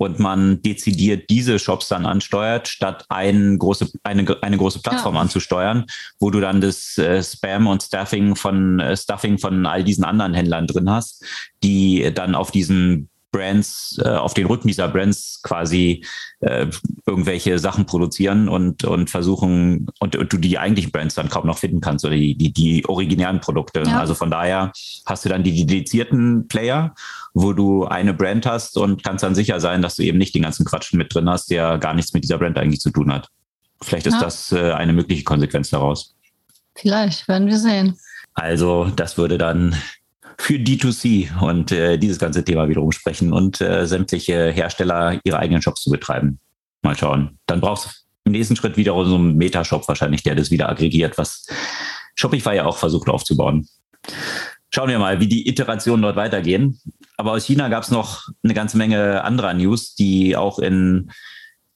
[0.00, 5.20] und man dezidiert diese Shops dann ansteuert, statt ein große, eine, eine große Plattform ja.
[5.20, 5.84] anzusteuern,
[6.18, 10.32] wo du dann das äh, Spam und Stuffing von äh, Stuffing von all diesen anderen
[10.32, 11.22] Händlern drin hast,
[11.62, 16.04] die dann auf diesen Brands, äh, auf den Rücken dieser Brands quasi
[16.40, 16.66] äh,
[17.06, 21.58] irgendwelche Sachen produzieren und, und versuchen, und, und, du die eigentlichen Brands dann kaum noch
[21.58, 23.82] finden kannst oder die, die, die originären Produkte.
[23.86, 24.00] Ja.
[24.00, 24.72] Also von daher
[25.06, 26.94] hast du dann die dedizierten Player,
[27.34, 30.42] wo du eine Brand hast und kannst dann sicher sein, dass du eben nicht den
[30.42, 33.28] ganzen Quatsch mit drin hast, der gar nichts mit dieser Brand eigentlich zu tun hat.
[33.82, 34.20] Vielleicht ist ja.
[34.20, 36.14] das äh, eine mögliche Konsequenz daraus.
[36.74, 37.98] Vielleicht, werden wir sehen.
[38.34, 39.74] Also das würde dann
[40.40, 45.60] für D2C und äh, dieses ganze Thema wiederum sprechen und äh, sämtliche Hersteller ihre eigenen
[45.60, 46.40] Shops zu betreiben.
[46.82, 47.38] Mal schauen.
[47.46, 47.90] Dann brauchst du
[48.24, 51.46] im nächsten Schritt wiederum so einen Metashop wahrscheinlich, der das wieder aggregiert, was
[52.14, 53.68] Shopify ja auch versucht aufzubauen.
[54.70, 56.80] Schauen wir mal, wie die Iterationen dort weitergehen.
[57.18, 61.10] Aber aus China gab es noch eine ganze Menge anderer News, die auch in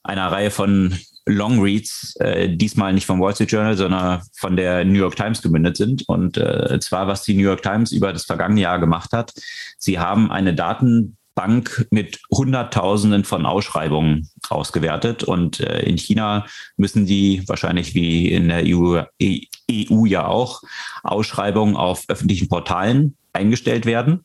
[0.02, 0.96] einer Reihe von
[1.26, 5.76] Longreads, äh, diesmal nicht vom Wall Street Journal, sondern von der New York Times gemündet
[5.76, 6.06] sind.
[6.08, 9.32] Und äh, zwar, was die New York Times über das vergangene Jahr gemacht hat.
[9.78, 15.22] Sie haben eine Datenbank mit Hunderttausenden von Ausschreibungen ausgewertet.
[15.22, 20.62] Und äh, in China müssen die wahrscheinlich wie in der EU, EU ja auch
[21.02, 24.24] Ausschreibungen auf öffentlichen Portalen eingestellt werden.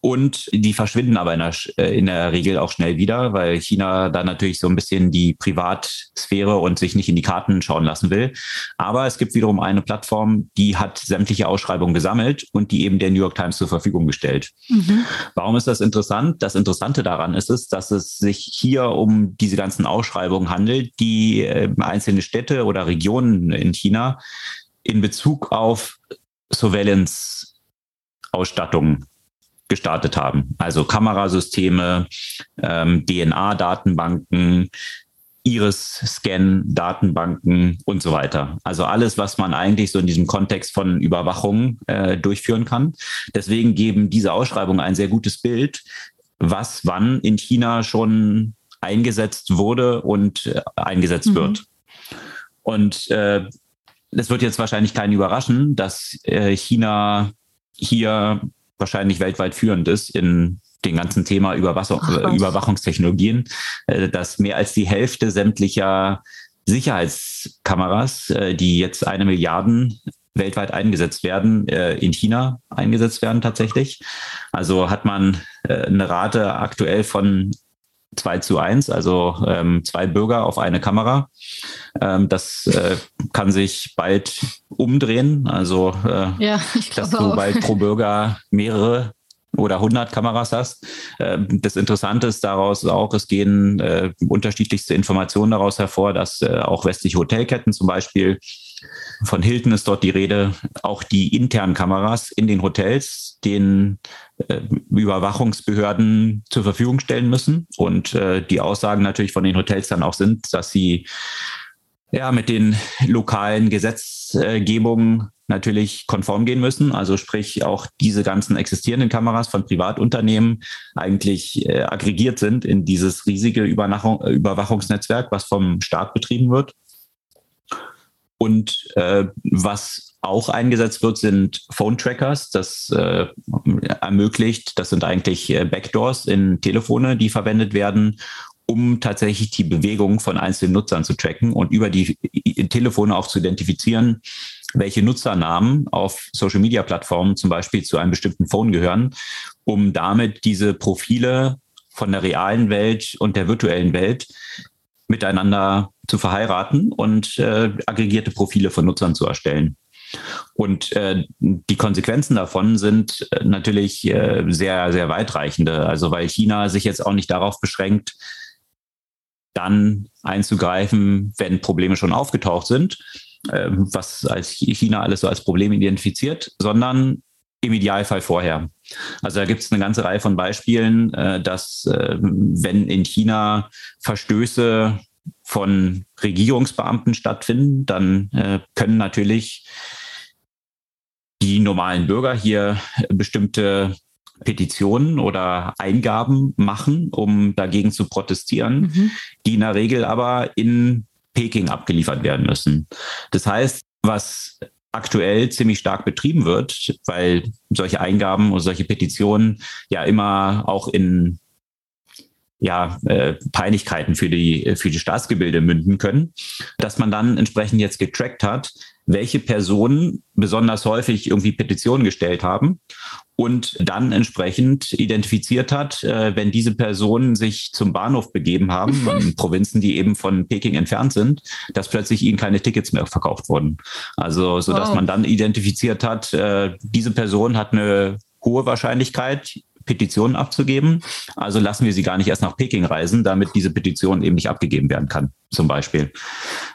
[0.00, 4.10] Und die verschwinden aber in der, äh, in der Regel auch schnell wieder, weil China
[4.10, 8.10] da natürlich so ein bisschen die Privatsphäre und sich nicht in die Karten schauen lassen
[8.10, 8.32] will.
[8.76, 13.10] Aber es gibt wiederum eine Plattform, die hat sämtliche Ausschreibungen gesammelt und die eben der
[13.10, 14.50] New York Times zur Verfügung gestellt.
[14.68, 15.06] Mhm.
[15.34, 16.42] Warum ist das interessant?
[16.42, 21.44] Das Interessante daran ist es, dass es sich hier um diese ganzen Ausschreibungen handelt, die
[21.44, 24.18] äh, einzelne Städte oder Regionen in China
[24.82, 25.98] in Bezug auf
[26.52, 27.53] Surveillance
[28.34, 29.04] Ausstattung
[29.68, 30.54] gestartet haben.
[30.58, 32.06] Also Kamerasysteme,
[32.62, 34.68] ähm, DNA-Datenbanken,
[35.44, 38.58] Iris-Scan-Datenbanken und so weiter.
[38.64, 42.94] Also alles, was man eigentlich so in diesem Kontext von Überwachung äh, durchführen kann.
[43.34, 45.82] Deswegen geben diese Ausschreibungen ein sehr gutes Bild,
[46.38, 51.34] was wann in China schon eingesetzt wurde und äh, eingesetzt mhm.
[51.34, 51.64] wird.
[52.62, 53.44] Und äh,
[54.10, 57.32] es wird jetzt wahrscheinlich keinen überraschen, dass äh, China
[57.76, 58.40] hier
[58.78, 63.44] wahrscheinlich weltweit führend ist in dem ganzen Thema Überwachung, Ach, Überwachungstechnologien,
[63.86, 66.22] äh, dass mehr als die Hälfte sämtlicher
[66.66, 70.00] Sicherheitskameras, äh, die jetzt eine Milliarden
[70.34, 74.00] weltweit eingesetzt werden, äh, in China eingesetzt werden tatsächlich.
[74.52, 77.50] Also hat man eine Rate aktuell von
[78.16, 81.28] 2 zu 1, also ähm, zwei Bürger auf eine Kamera.
[82.00, 82.96] Ähm, das äh,
[83.32, 85.46] kann sich bald umdrehen.
[85.46, 86.60] Also, äh, ja,
[86.96, 87.36] dass du auch.
[87.36, 89.12] bald pro Bürger mehrere
[89.56, 90.86] oder 100 Kameras hast.
[91.20, 96.58] Ähm, das Interessante ist daraus auch, es gehen äh, unterschiedlichste Informationen daraus hervor, dass äh,
[96.58, 98.38] auch westliche Hotelketten zum Beispiel
[99.22, 103.98] von Hilton ist dort die Rede, auch die internen Kameras in den Hotels den
[104.90, 107.66] Überwachungsbehörden zur Verfügung stellen müssen.
[107.76, 111.06] Und äh, die Aussagen natürlich von den Hotels dann auch sind, dass sie
[112.10, 116.92] ja mit den lokalen Gesetzgebungen natürlich konform gehen müssen.
[116.92, 120.62] Also sprich auch diese ganzen existierenden Kameras von Privatunternehmen
[120.94, 126.72] eigentlich äh, aggregiert sind in dieses riesige Überwachungsnetzwerk, was vom Staat betrieben wird.
[128.38, 132.50] Und äh, was auch eingesetzt wird, sind Phone-Trackers.
[132.50, 133.26] Das äh,
[134.00, 138.20] ermöglicht, das sind eigentlich äh, Backdoors in Telefone, die verwendet werden,
[138.66, 142.16] um tatsächlich die Bewegung von einzelnen Nutzern zu tracken und über die
[142.68, 144.22] Telefone auch zu identifizieren,
[144.72, 149.14] welche Nutzernamen auf Social-Media-Plattformen zum Beispiel zu einem bestimmten Phone gehören,
[149.64, 151.56] um damit diese Profile
[151.90, 154.26] von der realen Welt und der virtuellen Welt
[155.06, 159.76] miteinander zu verheiraten und äh, aggregierte Profile von Nutzern zu erstellen.
[160.54, 165.86] Und äh, die Konsequenzen davon sind äh, natürlich äh, sehr, sehr weitreichende.
[165.86, 168.14] Also weil China sich jetzt auch nicht darauf beschränkt,
[169.54, 172.98] dann einzugreifen, wenn Probleme schon aufgetaucht sind,
[173.48, 177.22] äh, was als China alles so als Problem identifiziert, sondern
[177.60, 178.68] im Idealfall vorher.
[179.22, 183.70] Also da gibt es eine ganze Reihe von Beispielen, äh, dass äh, wenn in China
[184.00, 184.98] Verstöße
[185.42, 188.28] von Regierungsbeamten stattfinden, dann
[188.74, 189.66] können natürlich
[191.44, 192.80] die normalen Bürger hier
[193.10, 193.94] bestimmte
[194.44, 199.10] Petitionen oder Eingaben machen, um dagegen zu protestieren, mhm.
[199.46, 202.86] die in der Regel aber in Peking abgeliefert werden müssen.
[203.30, 204.58] Das heißt, was
[204.90, 211.40] aktuell ziemlich stark betrieben wird, weil solche Eingaben oder solche Petitionen ja immer auch in
[212.58, 216.32] ja, äh, Peinlichkeiten für die, für die Staatsgebilde münden können,
[216.78, 218.72] dass man dann entsprechend jetzt getrackt hat,
[219.06, 222.80] welche Personen besonders häufig irgendwie Petitionen gestellt haben
[223.36, 229.36] und dann entsprechend identifiziert hat, äh, wenn diese Personen sich zum Bahnhof begeben haben, in
[229.36, 231.42] Provinzen, die eben von Peking entfernt sind,
[231.74, 233.78] dass plötzlich ihnen keine Tickets mehr verkauft wurden.
[234.16, 234.96] Also, so dass wow.
[234.96, 241.02] man dann identifiziert hat, äh, diese Person hat eine hohe Wahrscheinlichkeit, Petitionen abzugeben.
[241.36, 244.48] Also lassen wir sie gar nicht erst nach Peking reisen, damit diese Petition eben nicht
[244.48, 246.12] abgegeben werden kann, zum Beispiel.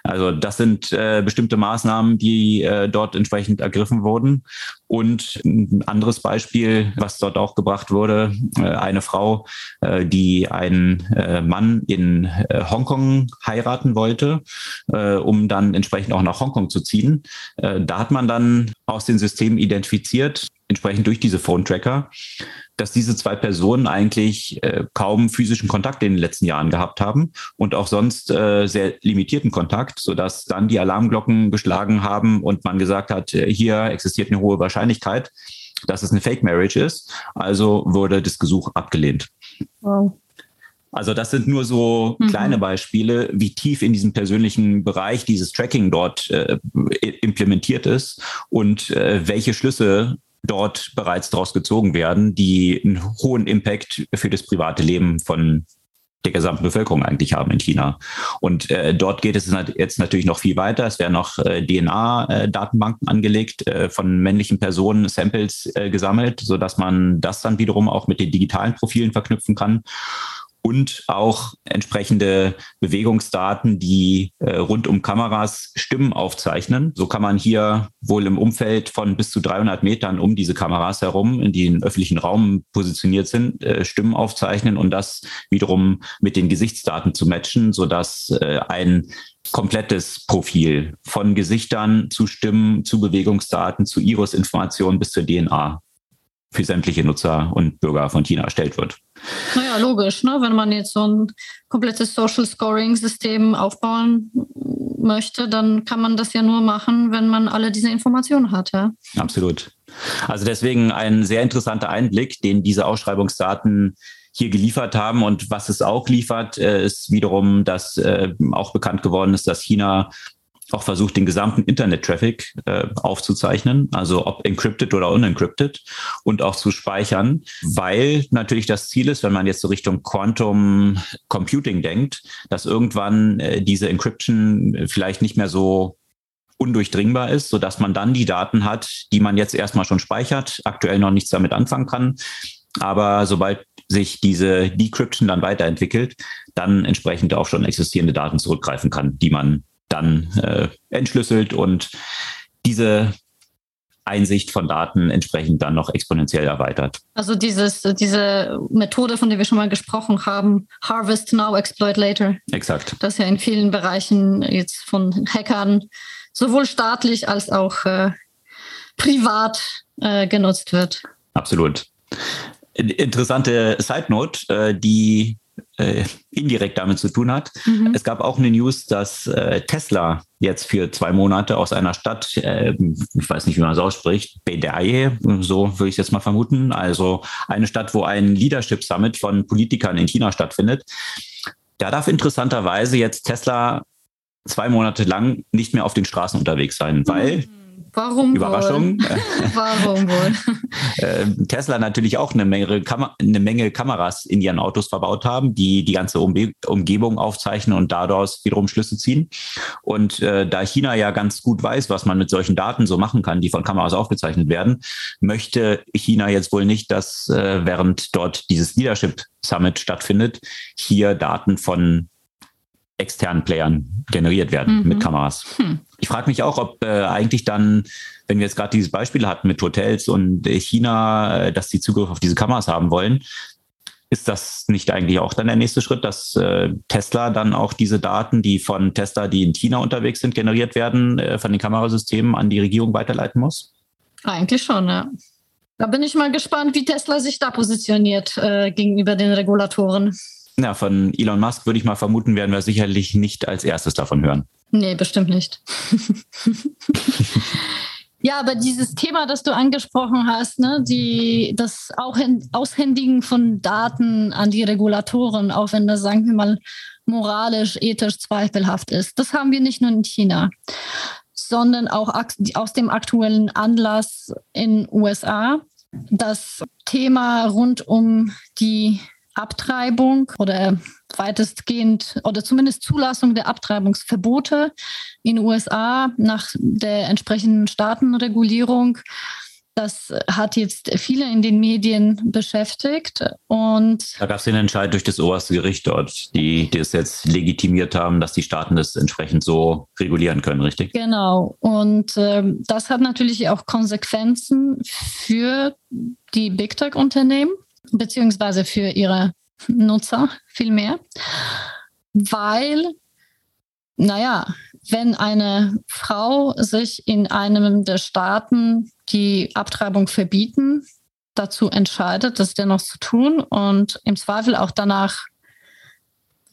[0.03, 4.43] Also das sind äh, bestimmte Maßnahmen, die äh, dort entsprechend ergriffen wurden.
[4.87, 9.45] Und ein anderes Beispiel, was dort auch gebracht wurde, äh, eine Frau,
[9.81, 14.41] äh, die einen äh, Mann in äh, Hongkong heiraten wollte,
[14.87, 17.23] um dann entsprechend auch nach Hongkong zu ziehen.
[17.57, 22.09] Da hat man dann aus den Systemen identifiziert, entsprechend durch diese Phone-Tracker,
[22.77, 27.33] dass diese zwei Personen eigentlich äh, kaum physischen Kontakt in den letzten Jahren gehabt haben
[27.57, 32.79] und auch sonst äh, sehr limitierten Kontakt, sodass dann die Alarmglocken geschlagen haben und man
[32.79, 35.31] gesagt hat, äh, hier existiert eine hohe Wahrscheinlichkeit,
[35.87, 37.11] dass es eine Fake Marriage ist.
[37.35, 39.27] Also wurde das Gesuch abgelehnt.
[39.81, 40.13] Wow.
[40.91, 42.27] Also das sind nur so mhm.
[42.27, 46.57] kleine Beispiele, wie tief in diesem persönlichen Bereich dieses Tracking dort äh,
[47.21, 54.07] implementiert ist und äh, welche Schlüsse dort bereits daraus gezogen werden, die einen hohen Impact
[54.15, 55.65] für das private Leben von
[56.25, 57.97] der gesamten Bevölkerung eigentlich haben in China.
[58.41, 60.85] Und äh, dort geht es jetzt natürlich noch viel weiter.
[60.85, 66.77] Es werden noch äh, DNA-Datenbanken angelegt, äh, von männlichen Personen Samples äh, gesammelt, so dass
[66.77, 69.83] man das dann wiederum auch mit den digitalen Profilen verknüpfen kann
[70.61, 76.91] und auch entsprechende Bewegungsdaten, die äh, rund um Kameras Stimmen aufzeichnen.
[76.95, 81.01] So kann man hier wohl im Umfeld von bis zu 300 Metern um diese Kameras
[81.01, 86.49] herum, die im öffentlichen Raum positioniert sind, äh, Stimmen aufzeichnen und das wiederum mit den
[86.49, 89.09] Gesichtsdaten zu matchen, sodass äh, ein
[89.51, 95.81] komplettes Profil von Gesichtern zu Stimmen, zu Bewegungsdaten, zu Iris-Informationen bis zur DNA
[96.51, 98.97] für sämtliche Nutzer und Bürger von China erstellt wird.
[99.55, 100.39] Naja, logisch, ne?
[100.41, 101.27] wenn man jetzt so ein
[101.67, 104.31] komplettes Social Scoring-System aufbauen
[104.97, 108.71] möchte, dann kann man das ja nur machen, wenn man alle diese Informationen hat.
[108.73, 108.91] Ja?
[109.17, 109.71] Absolut.
[110.27, 113.95] Also deswegen ein sehr interessanter Einblick, den diese Ausschreibungsdaten
[114.31, 115.23] hier geliefert haben.
[115.23, 119.61] Und was es auch liefert, äh, ist wiederum, dass äh, auch bekannt geworden ist, dass
[119.61, 120.09] China
[120.71, 125.81] auch versucht, den gesamten Internet-Traffic äh, aufzuzeichnen, also ob encrypted oder unencrypted
[126.23, 130.97] und auch zu speichern, weil natürlich das Ziel ist, wenn man jetzt so Richtung Quantum
[131.27, 135.97] Computing denkt, dass irgendwann äh, diese Encryption vielleicht nicht mehr so
[136.57, 140.59] undurchdringbar ist, so dass man dann die Daten hat, die man jetzt erstmal schon speichert,
[140.65, 142.15] aktuell noch nichts damit anfangen kann.
[142.79, 146.15] Aber sobald sich diese Decryption dann weiterentwickelt,
[146.53, 151.89] dann entsprechend auch schon existierende Daten zurückgreifen kann, die man dann äh, entschlüsselt und
[152.65, 153.13] diese
[154.05, 156.99] Einsicht von Daten entsprechend dann noch exponentiell erweitert.
[157.13, 162.35] Also dieses, diese Methode, von der wir schon mal gesprochen haben, Harvest Now, Exploit Later.
[162.51, 162.95] Exakt.
[162.99, 165.89] Das ja in vielen Bereichen jetzt von Hackern
[166.33, 168.11] sowohl staatlich als auch äh,
[168.97, 169.61] privat
[170.01, 171.03] äh, genutzt wird.
[171.33, 171.85] Absolut.
[172.73, 175.37] Interessante Side Note, äh, die
[175.77, 177.51] äh, indirekt damit zu tun hat.
[177.65, 177.91] Mhm.
[177.93, 182.35] Es gab auch eine News, dass äh, Tesla jetzt für zwei Monate aus einer Stadt,
[182.37, 182.73] äh,
[183.13, 186.71] ich weiß nicht, wie man es ausspricht, Bedaye, so würde ich es jetzt mal vermuten,
[186.71, 190.83] also eine Stadt, wo ein Leadership Summit von Politikern in China stattfindet.
[191.77, 193.83] Da darf interessanterweise jetzt Tesla
[194.47, 197.58] zwei Monate lang nicht mehr auf den Straßen unterwegs sein, weil mhm.
[197.93, 198.99] Warum Überraschung.
[198.99, 199.53] Wohl?
[199.53, 200.33] Warum wohl?
[201.01, 202.83] Ähm, Tesla natürlich auch eine Menge,
[203.19, 207.91] eine Menge Kameras in ihren Autos verbaut haben, die die ganze Umbe Umgebung aufzeichnen und
[207.91, 209.29] daraus wiederum Schlüsse ziehen.
[209.81, 213.21] Und äh, da China ja ganz gut weiß, was man mit solchen Daten so machen
[213.21, 214.81] kann, die von Kameras aufgezeichnet werden,
[215.21, 220.39] möchte China jetzt wohl nicht, dass äh, während dort dieses Leadership Summit stattfindet,
[220.77, 222.09] hier Daten von
[222.99, 224.87] externen Playern generiert werden mhm.
[224.87, 225.45] mit Kameras.
[225.57, 225.79] Hm.
[225.99, 227.83] Ich frage mich auch, ob äh, eigentlich dann,
[228.27, 232.09] wenn wir jetzt gerade dieses Beispiel hatten mit Hotels und China, äh, dass die Zugriff
[232.09, 233.21] auf diese Kameras haben wollen,
[234.11, 237.99] ist das nicht eigentlich auch dann der nächste Schritt, dass äh, Tesla dann auch diese
[237.99, 242.35] Daten, die von Tesla, die in China unterwegs sind, generiert werden, äh, von den Kamerasystemen
[242.35, 243.73] an die Regierung weiterleiten muss?
[244.23, 245.09] Eigentlich schon, ja.
[245.77, 250.13] Da bin ich mal gespannt, wie Tesla sich da positioniert äh, gegenüber den Regulatoren.
[250.61, 254.23] Ja, von Elon Musk würde ich mal vermuten, werden wir sicherlich nicht als erstes davon
[254.23, 254.45] hören.
[254.71, 255.61] Nee, bestimmt nicht.
[258.19, 262.17] ja, aber dieses Thema, das du angesprochen hast, ne, die, das auch
[262.51, 266.57] Aushändigen von Daten an die Regulatoren, auch wenn das, sagen wir mal,
[267.05, 270.49] moralisch, ethisch zweifelhaft ist, das haben wir nicht nur in China,
[271.33, 272.13] sondern auch
[272.53, 275.61] aus dem aktuellen Anlass in USA.
[276.11, 278.99] Das Thema rund um die
[279.35, 280.77] Abtreibung oder
[281.15, 284.73] weitestgehend oder zumindest Zulassung der Abtreibungsverbote
[285.23, 288.99] in den USA nach der entsprechenden Staatenregulierung.
[289.75, 293.23] Das hat jetzt viele in den Medien beschäftigt.
[293.47, 297.25] Und da gab es den Entscheid durch das oberste Gericht dort, die, die es jetzt
[297.25, 300.91] legitimiert haben, dass die Staaten das entsprechend so regulieren können, richtig?
[300.91, 301.55] Genau.
[301.59, 305.77] Und äh, das hat natürlich auch Konsequenzen für
[306.33, 307.51] die Big Tech-Unternehmen
[307.91, 309.33] beziehungsweise für ihre
[309.67, 310.99] Nutzer viel mehr,
[312.13, 312.93] weil,
[313.97, 314.47] naja,
[314.89, 320.85] wenn eine Frau sich in einem der Staaten, die Abtreibung verbieten,
[321.35, 325.25] dazu entscheidet, das dennoch zu tun und im Zweifel auch danach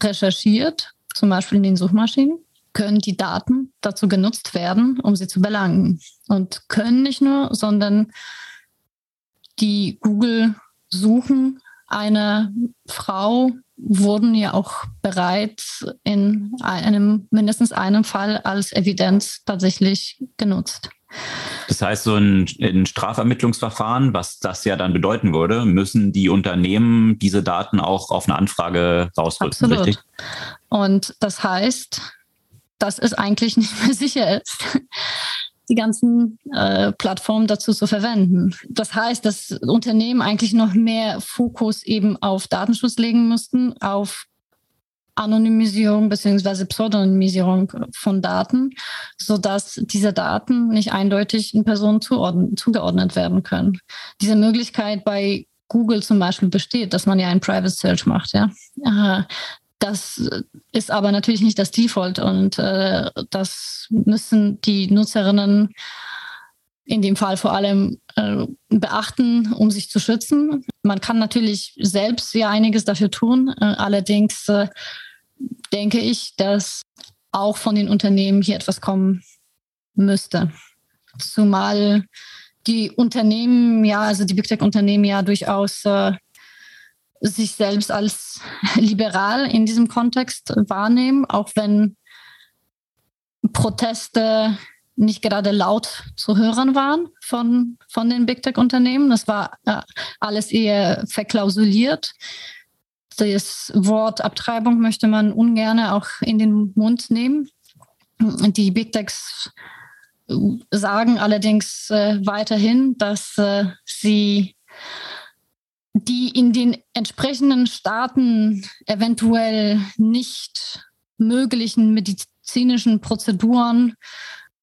[0.02, 2.38] recherchiert, zum Beispiel in den Suchmaschinen,
[2.72, 6.00] können die Daten dazu genutzt werden, um sie zu belangen.
[6.28, 8.12] Und können nicht nur, sondern
[9.58, 10.54] die Google
[10.96, 12.52] Suchen einer
[12.86, 20.90] Frau wurden ja auch bereits in einem, mindestens einem Fall als Evidenz tatsächlich genutzt.
[21.68, 27.18] Das heißt, so ein, ein, Strafermittlungsverfahren, was das ja dann bedeuten würde, müssen die Unternehmen
[27.18, 29.78] diese Daten auch auf eine Anfrage rausrücken, Absolut.
[29.86, 29.98] richtig?
[30.68, 32.00] Und das heißt,
[32.78, 34.64] dass es eigentlich nicht mehr sicher ist
[35.68, 38.54] die ganzen äh, Plattformen dazu zu verwenden.
[38.68, 44.26] Das heißt, dass Unternehmen eigentlich noch mehr Fokus eben auf Datenschutz legen müssten, auf
[45.16, 46.66] Anonymisierung bzw.
[46.66, 48.70] Pseudonymisierung von Daten,
[49.16, 53.80] sodass diese Daten nicht eindeutig in Personen zugeordnet werden können.
[54.20, 58.50] Diese Möglichkeit bei Google zum Beispiel besteht, dass man ja ein Private Search macht, ja.
[59.78, 60.30] Das
[60.72, 65.74] ist aber natürlich nicht das Default und äh, das müssen die Nutzerinnen
[66.86, 70.64] in dem Fall vor allem äh, beachten, um sich zu schützen.
[70.82, 73.52] Man kann natürlich selbst ja einiges dafür tun.
[73.60, 74.68] Äh, allerdings äh,
[75.72, 76.82] denke ich, dass
[77.32, 79.22] auch von den Unternehmen hier etwas kommen
[79.94, 80.52] müsste.
[81.18, 82.04] Zumal
[82.66, 86.12] die Unternehmen, ja, also die Big Tech-Unternehmen ja durchaus äh,
[87.20, 88.40] sich selbst als
[88.74, 91.96] liberal in diesem Kontext wahrnehmen, auch wenn
[93.52, 94.56] Proteste
[94.96, 99.10] nicht gerade laut zu hören waren von, von den Big Tech-Unternehmen.
[99.10, 99.82] Das war äh,
[100.20, 102.12] alles eher verklausuliert.
[103.18, 107.48] Das Wort Abtreibung möchte man ungern auch in den Mund nehmen.
[108.18, 109.50] Die Big Techs
[110.70, 114.56] sagen allerdings äh, weiterhin, dass äh, sie
[116.04, 120.84] die in den entsprechenden Staaten eventuell nicht
[121.16, 123.94] möglichen medizinischen Prozeduren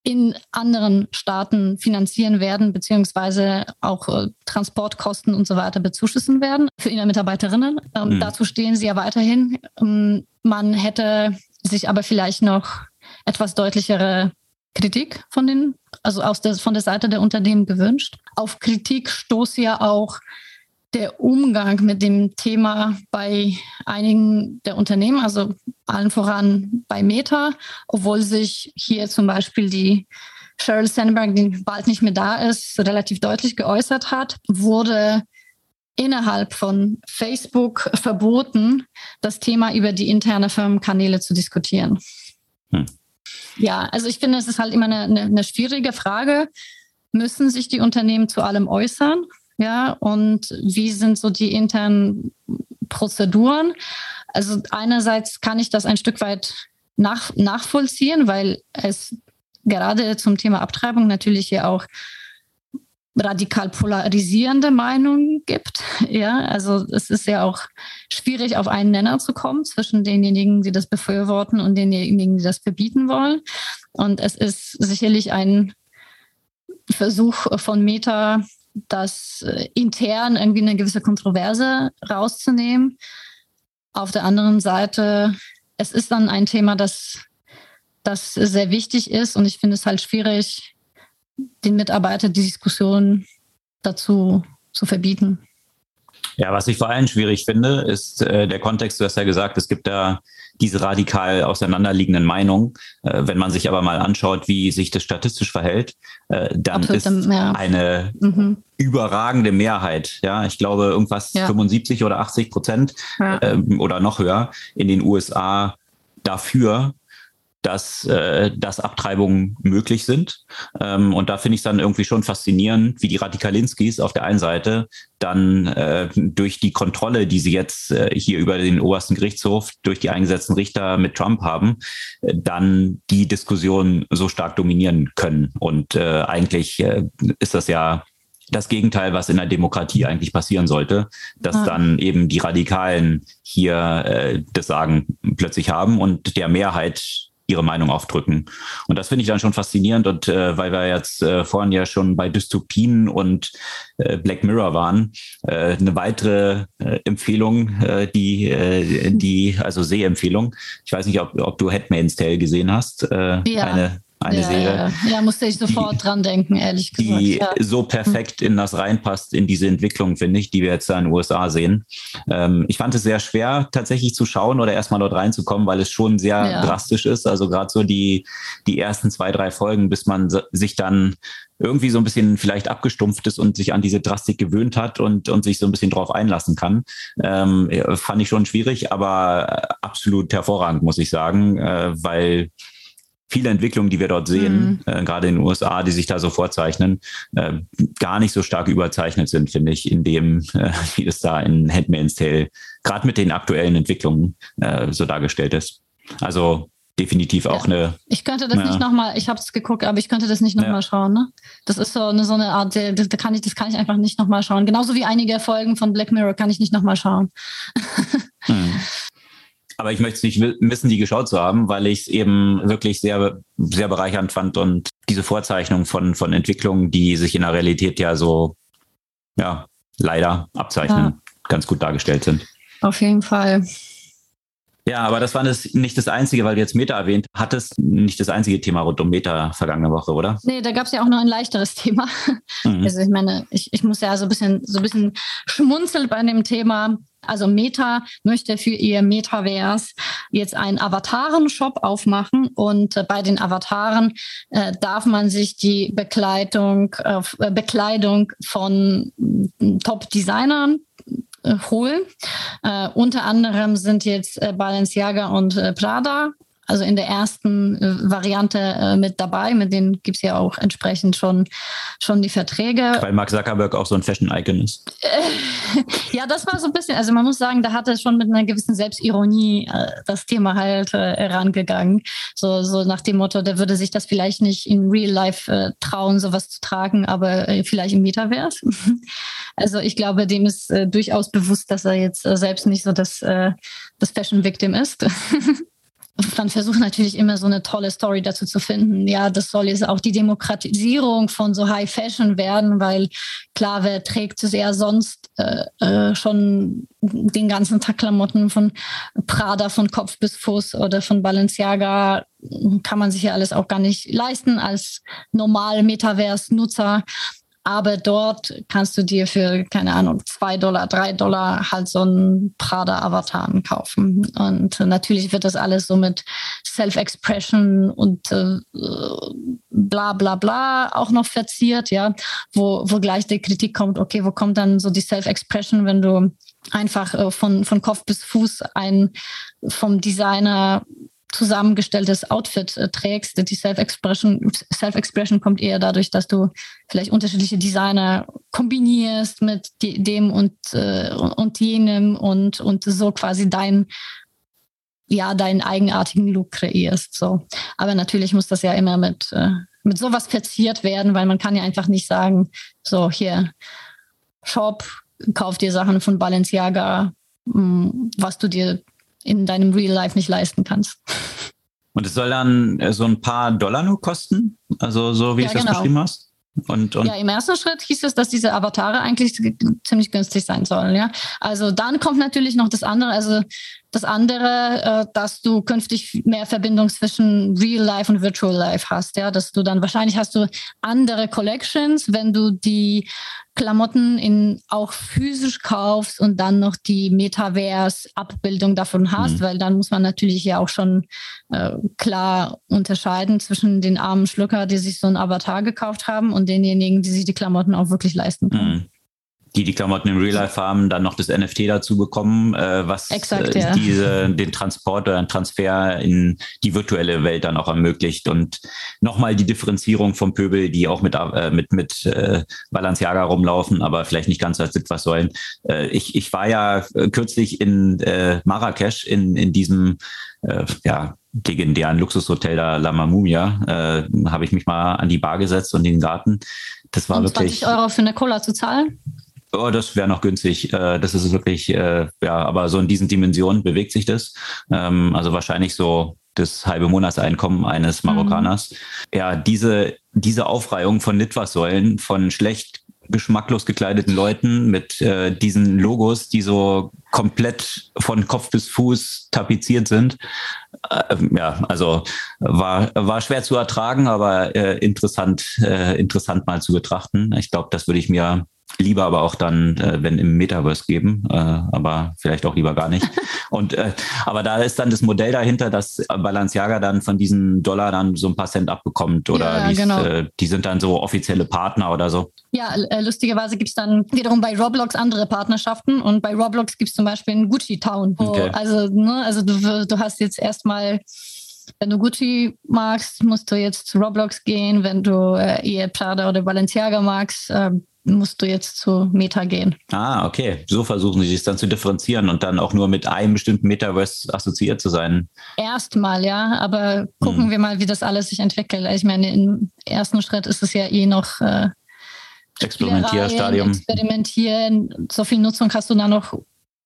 [0.03, 6.89] in anderen Staaten finanzieren werden, beziehungsweise auch äh, Transportkosten und so weiter bezuschussen werden für
[6.89, 7.79] ihre Mitarbeiterinnen.
[7.95, 8.19] Ähm, mhm.
[8.19, 9.59] Dazu stehen sie ja weiterhin.
[9.79, 12.81] Ähm, man hätte sich aber vielleicht noch
[13.25, 14.33] etwas deutlichere
[14.75, 18.17] Kritik von den, also aus der, von der Seite der Unternehmen gewünscht.
[18.35, 20.19] Auf Kritik stoßt ja auch
[20.93, 25.53] der Umgang mit dem Thema bei einigen der Unternehmen, also
[25.85, 27.51] allen voran bei Meta,
[27.87, 30.07] obwohl sich hier zum Beispiel die
[30.59, 35.23] Sheryl Sandberg, die bald nicht mehr da ist, relativ deutlich geäußert hat, wurde
[35.95, 38.85] innerhalb von Facebook verboten,
[39.21, 41.99] das Thema über die interne Firmenkanäle zu diskutieren.
[42.71, 42.85] Hm.
[43.57, 46.49] Ja, also ich finde, es ist halt immer eine, eine, eine schwierige Frage.
[47.11, 49.25] Müssen sich die Unternehmen zu allem äußern?
[49.57, 52.33] Ja, und wie sind so die internen
[52.89, 53.73] Prozeduren?
[54.27, 56.53] Also einerseits kann ich das ein Stück weit
[56.95, 59.15] nach, nachvollziehen, weil es
[59.65, 61.85] gerade zum Thema Abtreibung natürlich ja auch
[63.15, 65.83] radikal polarisierende Meinungen gibt.
[66.09, 67.61] Ja, also es ist ja auch
[68.11, 72.57] schwierig, auf einen Nenner zu kommen zwischen denjenigen, die das befürworten und denjenigen, die das
[72.57, 73.41] verbieten wollen.
[73.91, 75.73] Und es ist sicherlich ein
[76.89, 78.43] Versuch von Meta,
[78.73, 82.97] das äh, intern irgendwie eine gewisse Kontroverse rauszunehmen.
[83.93, 85.35] Auf der anderen Seite,
[85.77, 87.19] es ist dann ein Thema, das,
[88.03, 90.75] das sehr wichtig ist und ich finde es halt schwierig,
[91.63, 93.25] den Mitarbeitern die Diskussion
[93.81, 95.47] dazu zu verbieten.
[96.37, 98.99] Ja, was ich vor allem schwierig finde, ist äh, der Kontext.
[98.99, 100.21] Du hast ja gesagt, es gibt da
[100.61, 102.73] diese radikal auseinanderliegenden Meinungen.
[103.03, 105.93] Äh, wenn man sich aber mal anschaut, wie sich das statistisch verhält,
[106.29, 107.51] äh, dann Absolut, ist ja.
[107.51, 108.57] eine mhm.
[108.77, 110.19] überragende Mehrheit.
[110.23, 111.47] Ja, ich glaube irgendwas ja.
[111.47, 113.39] 75 oder 80 Prozent ja.
[113.41, 115.75] ähm, oder noch höher in den USA
[116.23, 116.93] dafür,
[117.63, 120.43] dass, äh, dass Abtreibungen möglich sind.
[120.79, 124.23] Ähm, und da finde ich es dann irgendwie schon faszinierend, wie die Radikalinskis auf der
[124.23, 124.87] einen Seite
[125.17, 129.99] dann äh, durch die Kontrolle, die sie jetzt äh, hier über den obersten Gerichtshof durch
[129.99, 131.77] die eingesetzten Richter mit Trump haben,
[132.21, 135.53] äh, dann die Diskussion so stark dominieren können.
[135.59, 137.03] Und äh, eigentlich äh,
[137.39, 138.03] ist das ja
[138.51, 141.07] das Gegenteil, was in der Demokratie eigentlich passieren sollte,
[141.37, 141.65] dass ja.
[141.65, 147.89] dann eben die Radikalen hier äh, das Sagen plötzlich haben und der Mehrheit ihre Meinung
[147.89, 148.45] aufdrücken.
[148.87, 150.07] Und das finde ich dann schon faszinierend.
[150.07, 153.51] Und äh, weil wir jetzt äh, vorhin ja schon bei Dystopien und
[153.97, 155.11] äh, Black Mirror waren,
[155.47, 160.55] äh, eine weitere äh, Empfehlung, äh, die, äh, die, also Sehempfehlung.
[160.85, 163.03] Ich weiß nicht, ob, ob du Headman's Tale gesehen hast.
[163.11, 163.63] Äh, ja.
[163.65, 164.91] Eine eine ja, Serie.
[165.05, 165.21] Ja, ja.
[165.21, 167.21] musste ich sofort die, dran denken, ehrlich gesagt.
[167.21, 167.49] Die ja.
[167.59, 171.05] so perfekt in das reinpasst, in diese Entwicklung, finde ich, die wir jetzt da in
[171.05, 171.85] den USA sehen.
[172.29, 175.91] Ähm, ich fand es sehr schwer, tatsächlich zu schauen oder erstmal dort reinzukommen, weil es
[175.91, 177.27] schon sehr drastisch ist.
[177.27, 178.25] Also gerade so die,
[178.67, 181.15] die ersten zwei, drei Folgen, bis man sich dann
[181.59, 185.29] irgendwie so ein bisschen vielleicht abgestumpft ist und sich an diese Drastik gewöhnt hat und,
[185.29, 186.83] und sich so ein bisschen drauf einlassen kann.
[187.23, 192.49] Ähm, fand ich schon schwierig, aber absolut hervorragend, muss ich sagen, äh, weil
[193.33, 194.93] viele Entwicklungen, die wir dort sehen, mhm.
[194.93, 197.01] äh, gerade in den USA, die sich da so vorzeichnen,
[197.35, 197.53] äh,
[197.99, 201.73] gar nicht so stark überzeichnet sind, finde ich, in dem, äh, wie es da in
[201.73, 202.49] Handmaid's Tale
[202.83, 205.81] gerade mit den aktuellen Entwicklungen äh, so dargestellt ist.
[206.21, 206.69] Also
[206.99, 207.73] definitiv auch ja.
[207.73, 207.93] eine.
[208.05, 208.65] Ich könnte das ja.
[208.65, 210.81] nicht nochmal, ich habe es geguckt, aber ich könnte das nicht nochmal ja.
[210.83, 211.13] schauen.
[211.13, 211.29] Ne?
[211.65, 213.97] Das ist so eine, so eine Art, das, da kann ich, das kann ich einfach
[213.97, 214.67] nicht nochmal schauen.
[214.67, 217.31] Genauso wie einige Folgen von Black Mirror kann ich nicht nochmal schauen.
[218.41, 218.73] Hm.
[219.83, 223.01] Aber ich möchte es nicht missen, die geschaut zu haben, weil ich es eben wirklich
[223.01, 227.99] sehr, sehr bereichernd fand und diese Vorzeichnung von, von Entwicklungen, die sich in der Realität
[227.99, 228.55] ja so,
[229.37, 229.65] ja,
[229.97, 231.17] leider abzeichnen, ja.
[231.49, 232.47] ganz gut dargestellt sind.
[232.79, 233.67] Auf jeden Fall.
[234.87, 238.19] Ja, aber das war das, nicht das einzige, weil du jetzt Meta erwähnt hattest, nicht
[238.19, 240.37] das einzige Thema rund um Meta vergangene Woche, oder?
[240.43, 242.07] Nee, da gab es ja auch noch ein leichteres Thema.
[242.65, 242.83] Mhm.
[242.83, 245.13] Also ich meine, ich, ich muss ja so ein bisschen so ein bisschen
[245.45, 246.97] schmunzeln bei dem Thema.
[247.25, 249.93] Also Meta möchte für ihr Metaverse
[250.31, 254.13] jetzt einen Avataren-Shop aufmachen und äh, bei den Avataren
[254.49, 257.21] äh, darf man sich die Bekleidung, äh,
[257.51, 259.13] Bekleidung von
[259.61, 260.79] äh, Top-Designern
[261.71, 262.01] holen.
[262.63, 266.31] Äh, unter anderem sind jetzt äh, Balenciaga und äh, Prada
[266.67, 269.53] also in der ersten äh, Variante äh, mit dabei.
[269.53, 271.45] Mit denen gibt es ja auch entsprechend schon,
[272.01, 272.97] schon die Verträge.
[273.01, 274.85] Weil Mark Zuckerberg auch so ein Fashion-Icon ist.
[276.11, 278.29] ja, das war so ein bisschen, also man muss sagen, da hat er schon mit
[278.31, 282.01] einer gewissen Selbstironie äh, das Thema halt äh, herangegangen.
[282.35, 285.71] So, so nach dem Motto, der würde sich das vielleicht nicht in Real Life äh,
[285.79, 288.59] trauen, sowas zu tragen, aber äh, vielleicht im Metaverse.
[289.57, 294.11] also ich glaube, dem ist durchaus bewusst, dass er jetzt selbst nicht so das, das
[294.11, 295.05] Fashion-Victim ist.
[296.35, 299.07] dann versucht natürlich immer so eine tolle Story dazu zu finden.
[299.07, 303.09] Ja, das soll jetzt auch die Demokratisierung von so High Fashion werden, weil
[303.55, 308.71] klar, wer trägt es eher sonst äh, äh, schon den ganzen Tag Klamotten von
[309.25, 312.25] Prada von Kopf bis Fuß oder von Balenciaga
[312.83, 315.01] kann man sich ja alles auch gar nicht leisten als
[315.31, 317.03] normal Metaverse-Nutzer.
[317.65, 322.55] Aber dort kannst du dir für, keine Ahnung, zwei Dollar, drei Dollar halt so einen
[322.57, 324.29] Prada-Avatar kaufen.
[324.37, 326.25] Und natürlich wird das alles so mit
[326.65, 328.57] Self-Expression und äh,
[329.69, 332.13] bla bla bla auch noch verziert, ja,
[332.53, 336.35] wo, wo gleich die Kritik kommt, okay, wo kommt dann so die Self-Expression, wenn du
[336.71, 339.11] einfach äh, von, von Kopf bis Fuß ein
[339.67, 340.83] vom Designer
[341.33, 343.37] zusammengestelltes Outfit äh, trägst.
[343.49, 346.49] Die Self-Expression Self-Expression kommt eher dadurch, dass du
[346.89, 353.49] vielleicht unterschiedliche Designer kombinierst mit die, dem und, äh, und jenem und, und so quasi
[353.49, 353.87] dein
[355.07, 357.15] ja, deinen eigenartigen Look kreierst.
[357.15, 357.45] So.
[357.77, 359.49] Aber natürlich muss das ja immer mit, äh,
[359.83, 362.49] mit sowas verziert werden, weil man kann ja einfach nicht sagen,
[362.81, 363.51] so hier,
[364.43, 364.83] Shop,
[365.33, 367.13] kauf dir Sachen von Balenciaga,
[367.45, 368.81] mh, hm, was du dir
[369.23, 370.99] in deinem Real Life nicht leisten kannst.
[371.93, 374.57] Und es soll dann äh, so ein paar Dollar nur kosten?
[374.79, 375.65] Also so wie ja, du genau.
[375.65, 376.31] das beschrieben hast?
[376.67, 379.33] Und, und ja, im ersten Schritt hieß es, dass diese Avatare eigentlich
[379.83, 380.95] ziemlich günstig sein sollen.
[380.95, 383.11] Ja, also dann kommt natürlich noch das andere.
[383.11, 383.41] Also
[383.93, 389.15] das andere, äh, dass du künftig mehr Verbindung zwischen Real Life und Virtual Life hast,
[389.17, 390.47] ja, dass du dann wahrscheinlich hast du
[390.81, 393.07] andere Collections, wenn du die
[393.55, 399.41] Klamotten in auch physisch kaufst und dann noch die Metaverse-Abbildung davon hast, mhm.
[399.41, 401.05] weil dann muss man natürlich ja auch schon
[401.49, 406.49] äh, klar unterscheiden zwischen den armen Schlucker, die sich so ein Avatar gekauft haben und
[406.49, 408.73] denjenigen, die sich die Klamotten auch wirklich leisten können.
[408.73, 408.92] Mhm
[409.55, 413.11] die die Klamotten im Real Life haben, dann noch das NFT dazu bekommen, äh, was
[413.11, 413.71] Exakt, äh, ja.
[413.73, 418.59] diese, den Transport oder den Transfer in die virtuelle Welt dann auch ermöglicht und
[418.99, 424.05] nochmal die Differenzierung vom Pöbel, die auch mit, äh, mit, mit äh, Balenciaga rumlaufen, aber
[424.05, 425.29] vielleicht nicht ganz als was sollen.
[425.69, 429.97] Äh, ich, ich war ja äh, kürzlich in äh, Marrakesch in, in diesem
[430.41, 431.15] äh, ja,
[431.47, 435.85] legendären Luxushotel da La Mamouia, äh, habe ich mich mal an die Bar gesetzt und
[435.85, 436.39] in den Garten.
[436.91, 437.59] Das war um wirklich.
[437.59, 438.99] 20 Euro für eine Cola zu zahlen?
[439.55, 440.73] Oh, das wäre noch günstig.
[440.73, 444.33] Äh, das ist wirklich, äh, ja, aber so in diesen Dimensionen bewegt sich das.
[444.71, 448.11] Ähm, also wahrscheinlich so das halbe Monatseinkommen eines mhm.
[448.11, 448.71] Marokkaners.
[448.71, 448.75] Mhm.
[449.13, 456.29] Ja, diese, diese Aufreihung von Litfaßsäulen, von schlecht geschmacklos gekleideten Leuten mit äh, diesen Logos,
[456.29, 460.17] die so komplett von Kopf bis Fuß tapeziert sind.
[460.89, 462.03] Äh, ja, also
[462.39, 467.33] war, war schwer zu ertragen, aber äh, interessant, äh, interessant mal zu betrachten.
[467.37, 468.47] Ich glaube, das würde ich mir
[468.79, 472.89] lieber aber auch dann, äh, wenn im Metaverse geben, äh, aber vielleicht auch lieber gar
[472.89, 473.07] nicht.
[473.49, 473.91] Und äh,
[474.25, 478.27] aber da ist dann das Modell dahinter, dass Balenciaga dann von diesen Dollar dann so
[478.27, 480.03] ein paar Cent abbekommt oder ja, genau.
[480.03, 482.31] äh, die sind dann so offizielle Partner oder so.
[482.51, 486.89] Ja, äh, lustigerweise gibt es dann wiederum bei Roblox andere Partnerschaften und bei Roblox gibt
[486.89, 488.15] es zum Beispiel einen Gucci Town.
[488.17, 488.49] Okay.
[488.53, 490.99] Also, ne, also du, du hast jetzt erstmal
[491.79, 494.83] wenn du Gucci magst, musst du jetzt zu Roblox gehen.
[494.83, 497.71] Wenn du äh, eher Prada oder Balenciaga magst, äh,
[498.05, 499.75] musst du jetzt zu Meta gehen.
[499.91, 500.65] Ah, okay.
[500.67, 504.33] So versuchen sie es dann zu differenzieren und dann auch nur mit einem bestimmten Metaverse
[504.33, 505.29] assoziiert zu sein.
[505.57, 506.59] Erstmal, ja.
[506.59, 507.51] Aber gucken hm.
[507.51, 508.87] wir mal, wie das alles sich entwickelt.
[508.93, 511.69] Ich meine, im ersten Schritt ist es ja eh noch äh,
[512.59, 513.69] Experimentierstadium.
[513.69, 515.07] Experimentieren.
[515.11, 516.33] So viel Nutzung hast du da noch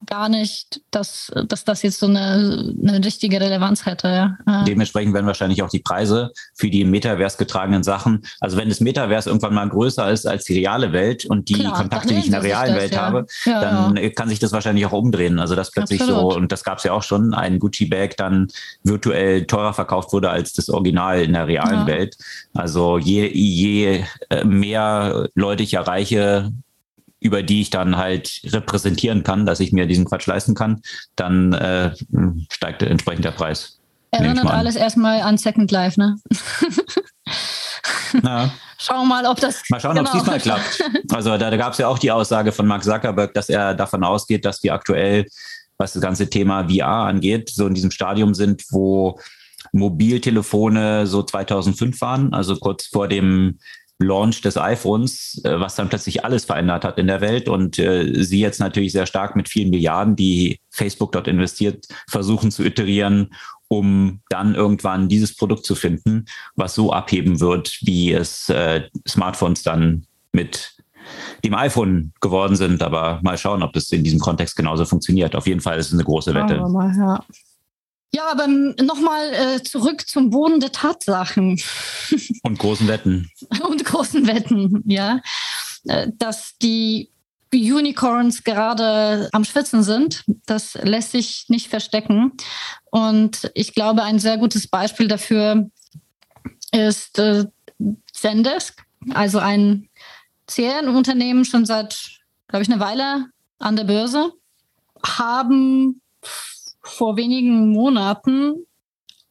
[0.08, 4.38] gar nicht, dass, dass das jetzt so eine, eine richtige Relevanz hätte.
[4.48, 4.64] Ja.
[4.64, 8.80] Dementsprechend werden wahrscheinlich auch die Preise für die im Metaverse getragenen Sachen, also wenn das
[8.80, 12.26] Metaverse irgendwann mal größer ist als die reale Welt und die Klar, Kontakte, die ich
[12.26, 13.02] in der realen das, Welt ja.
[13.02, 15.40] habe, ja, dann kann sich das wahrscheinlich auch umdrehen.
[15.40, 16.34] Also das plötzlich Absolut.
[16.34, 18.48] so, und das gab es ja auch schon, ein Gucci-Bag dann
[18.84, 22.18] virtuell teurer verkauft wurde als das Original in der realen Welt.
[22.54, 26.52] Also je, je äh, mehr Leute ich erreiche,
[27.20, 30.82] über die ich dann halt repräsentieren kann, dass ich mir diesen Quatsch leisten kann,
[31.16, 31.94] dann äh,
[32.52, 33.80] steigt entsprechend der Preis.
[34.12, 36.18] Erinnert alles erstmal an Second Life, ne?
[38.22, 38.52] Na.
[38.80, 39.64] Schauen wir mal, ob das.
[39.70, 40.10] Mal schauen, genau.
[40.10, 40.84] ob es diesmal klappt.
[41.12, 44.04] Also da, da gab es ja auch die Aussage von Mark Zuckerberg, dass er davon
[44.04, 45.26] ausgeht, dass wir aktuell,
[45.78, 49.20] was das ganze Thema VR angeht, so in diesem Stadium sind, wo
[49.72, 53.58] Mobiltelefone so 2005 waren, also kurz vor dem
[54.00, 58.24] Launch des iPhones, äh, was dann plötzlich alles verändert hat in der Welt und äh,
[58.24, 63.34] sie jetzt natürlich sehr stark mit vielen Milliarden, die Facebook dort investiert, versuchen zu iterieren,
[63.68, 66.26] um dann irgendwann dieses Produkt zu finden,
[66.56, 70.76] was so abheben wird, wie es äh, Smartphones dann mit
[71.44, 72.84] dem iPhone geworden sind.
[72.84, 75.36] Aber mal schauen, ob das in diesem Kontext genauso funktioniert.
[75.36, 76.58] Auf jeden Fall ist es eine große Wette.
[76.60, 77.24] Mal, ja.
[78.14, 81.60] Ja, aber nochmal äh, zurück zum Boden der Tatsachen.
[82.44, 83.30] Und großen Wetten.
[83.68, 85.22] Und großen Wetten, ja.
[85.86, 87.12] Äh, dass die
[87.54, 92.34] Unicorns gerade am Schwitzen sind, das lässt sich nicht verstecken.
[92.92, 95.70] Und ich glaube, ein sehr gutes Beispiel dafür
[96.72, 97.46] ist äh,
[98.12, 98.84] Zendesk,
[99.14, 99.90] also ein
[100.48, 103.28] CRM-Unternehmen schon seit, glaube ich, eine Weile
[103.60, 104.34] an der Börse,
[105.06, 106.02] haben
[106.88, 108.66] vor wenigen Monaten